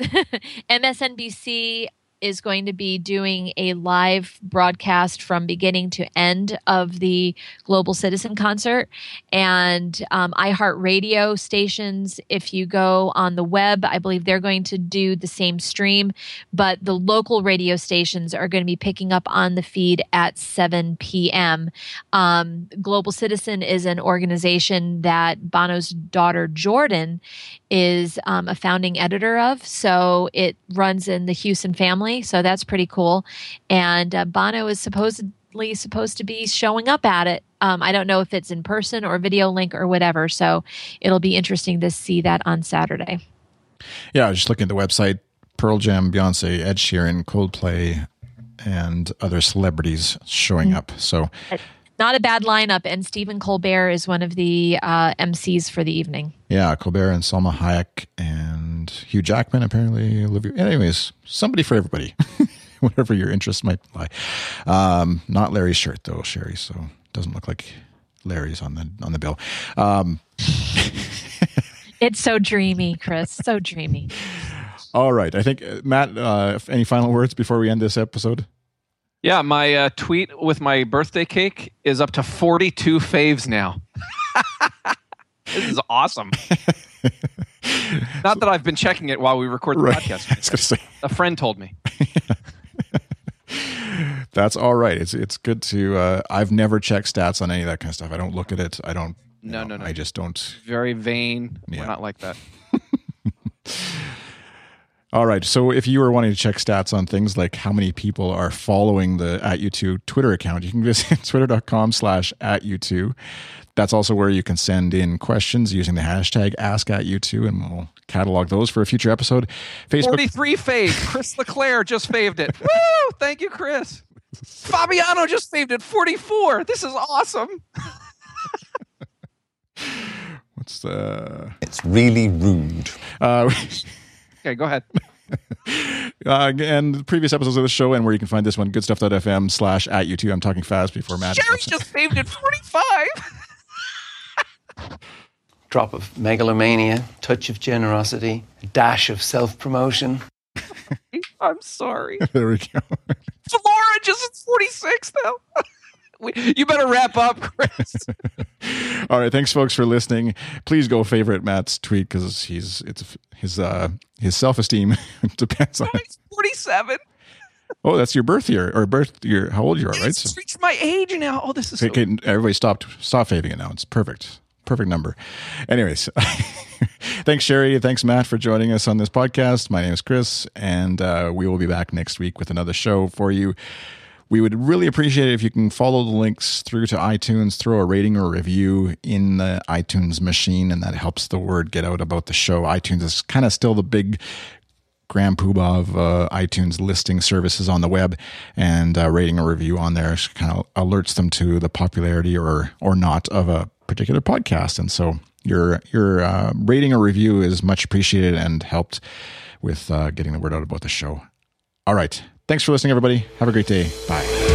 [0.70, 1.88] MSNBC
[2.24, 7.36] is going to be doing a live broadcast from beginning to end of the
[7.66, 8.88] Global Citizen concert.
[9.32, 14.78] And um, iHeartRadio stations, if you go on the web, I believe they're going to
[14.78, 16.14] do the same stream,
[16.54, 20.38] but the local radio stations are going to be picking up on the feed at
[20.38, 21.70] 7 p.m.
[22.14, 27.20] Um, Global Citizen is an organization that Bono's daughter Jordan
[27.74, 29.66] is um, a founding editor of.
[29.66, 32.22] So it runs in the Hewson family.
[32.22, 33.26] So that's pretty cool.
[33.68, 37.44] And uh, Bono is supposedly supposed to be showing up at it.
[37.62, 40.30] Um, I don't know if it's in person or video link or whatever.
[40.30, 40.64] So
[41.02, 43.28] it'll be interesting to see that on Saturday.
[44.14, 45.20] Yeah, I was just looking at the website
[45.58, 48.08] Pearl Jam, Beyonce, Ed Sheeran, Coldplay,
[48.64, 50.92] and other celebrities showing up.
[50.98, 51.32] So
[52.00, 55.92] Not a bad lineup, and Stephen Colbert is one of the uh, MCs for the
[55.98, 56.34] evening.
[56.50, 60.24] yeah, Colbert and Salma Hayek and Hugh Jackman apparently.
[60.26, 60.54] Olivia.
[60.56, 62.16] Anyways, somebody for everybody,
[62.80, 64.08] whatever your interest might lie.
[64.66, 66.56] Um, not Larry's shirt though, Sherry.
[66.56, 66.74] So
[67.06, 67.66] it doesn't look like
[68.26, 69.38] Larry's on the on the bill.
[69.78, 70.20] Um,
[72.02, 73.32] It's so dreamy, Chris.
[73.32, 74.10] So dreamy.
[74.94, 76.18] all right, I think uh, Matt.
[76.18, 78.46] Uh, any final words before we end this episode?
[79.24, 83.82] Yeah, my uh, tweet with my birthday cake is up to 42 faves now.
[85.46, 86.30] this is awesome.
[88.24, 89.96] Not that I've been checking it while we record the Right.
[89.98, 90.30] podcast.
[90.32, 90.78] I was gonna say.
[91.04, 91.74] A friend told me.
[94.34, 94.98] That's all right.
[94.98, 95.96] It's it's good to.
[95.96, 98.12] Uh, I've never checked stats on any of that kind of stuff.
[98.12, 98.80] I don't look at it.
[98.84, 99.16] I don't.
[99.42, 99.86] No, know, no, no.
[99.86, 100.58] I just don't.
[100.66, 101.60] Very vain.
[101.70, 101.82] Yeah.
[101.82, 102.36] We're not like that.
[105.14, 105.46] All right.
[105.46, 108.50] So if you were wanting to check stats on things like how many people are
[108.50, 113.14] following the at U2 Twitter account, you can visit twitter.com slash at U2.
[113.76, 117.62] That's also where you can send in questions using the hashtag ask at U2 and
[117.62, 119.48] we'll catalog those for a future episode.
[119.88, 120.06] Facebook.
[120.06, 121.08] 43 fave.
[121.08, 122.60] Chris LeClaire just faved it.
[122.60, 122.68] Woo!
[123.20, 124.02] Thank you, Chris.
[124.44, 125.84] Fabiano just faved it.
[125.84, 126.64] 44.
[126.64, 127.50] This is awesome.
[130.56, 131.54] What's the.
[131.62, 132.90] It's really rude.
[133.22, 133.52] Uh,
[134.46, 134.84] Okay, go ahead.
[136.26, 139.50] uh, and previous episodes of the show and where you can find this one, goodstuff.fm
[139.50, 140.34] slash at U2.
[140.34, 141.38] I'm talking fast before Matt.
[141.38, 142.28] Sherry just saved it.
[142.28, 142.84] 45.
[145.70, 148.44] Drop of megalomania, touch of generosity,
[148.74, 150.20] dash of self promotion.
[151.40, 152.20] I'm sorry.
[152.34, 152.80] there we go.
[153.50, 155.36] Flora just is 46 though.
[156.20, 157.96] We- you better wrap up, Chris.
[159.10, 160.36] All right, thanks, folks, for listening.
[160.66, 163.90] Please go favorite Matt's tweet because he's it's his uh
[164.24, 164.96] his self esteem
[165.38, 165.90] depends on.
[165.94, 166.98] He's 47.
[167.84, 169.50] Oh, that's your birth year or birth year.
[169.50, 170.08] How old you are, right?
[170.08, 171.42] It's So, reached my age now.
[171.44, 173.70] Oh, this is so okay, everybody stopped stop faving it now.
[173.72, 175.16] It's perfect, perfect number.
[175.68, 176.08] Anyways,
[177.26, 179.70] thanks Sherry, thanks Matt for joining us on this podcast.
[179.70, 183.08] My name is Chris, and uh, we will be back next week with another show
[183.08, 183.54] for you.
[184.34, 187.78] We would really appreciate it if you can follow the links through to iTunes, throw
[187.78, 192.02] a rating or review in the iTunes machine, and that helps the word get out
[192.02, 192.64] about the show.
[192.64, 194.20] iTunes is kind of still the big
[195.08, 198.18] grand poobah of uh, iTunes listing services on the web,
[198.58, 202.72] and uh, rating a review on there kind of alerts them to the popularity or
[202.82, 204.80] or not of a particular podcast.
[204.80, 209.00] And so your your uh, rating or review is much appreciated and helped
[209.62, 211.22] with uh, getting the word out about the show.
[211.86, 212.24] All right.
[212.54, 213.26] Thanks for listening, everybody.
[213.40, 213.90] Have a great day.
[214.08, 214.53] Bye.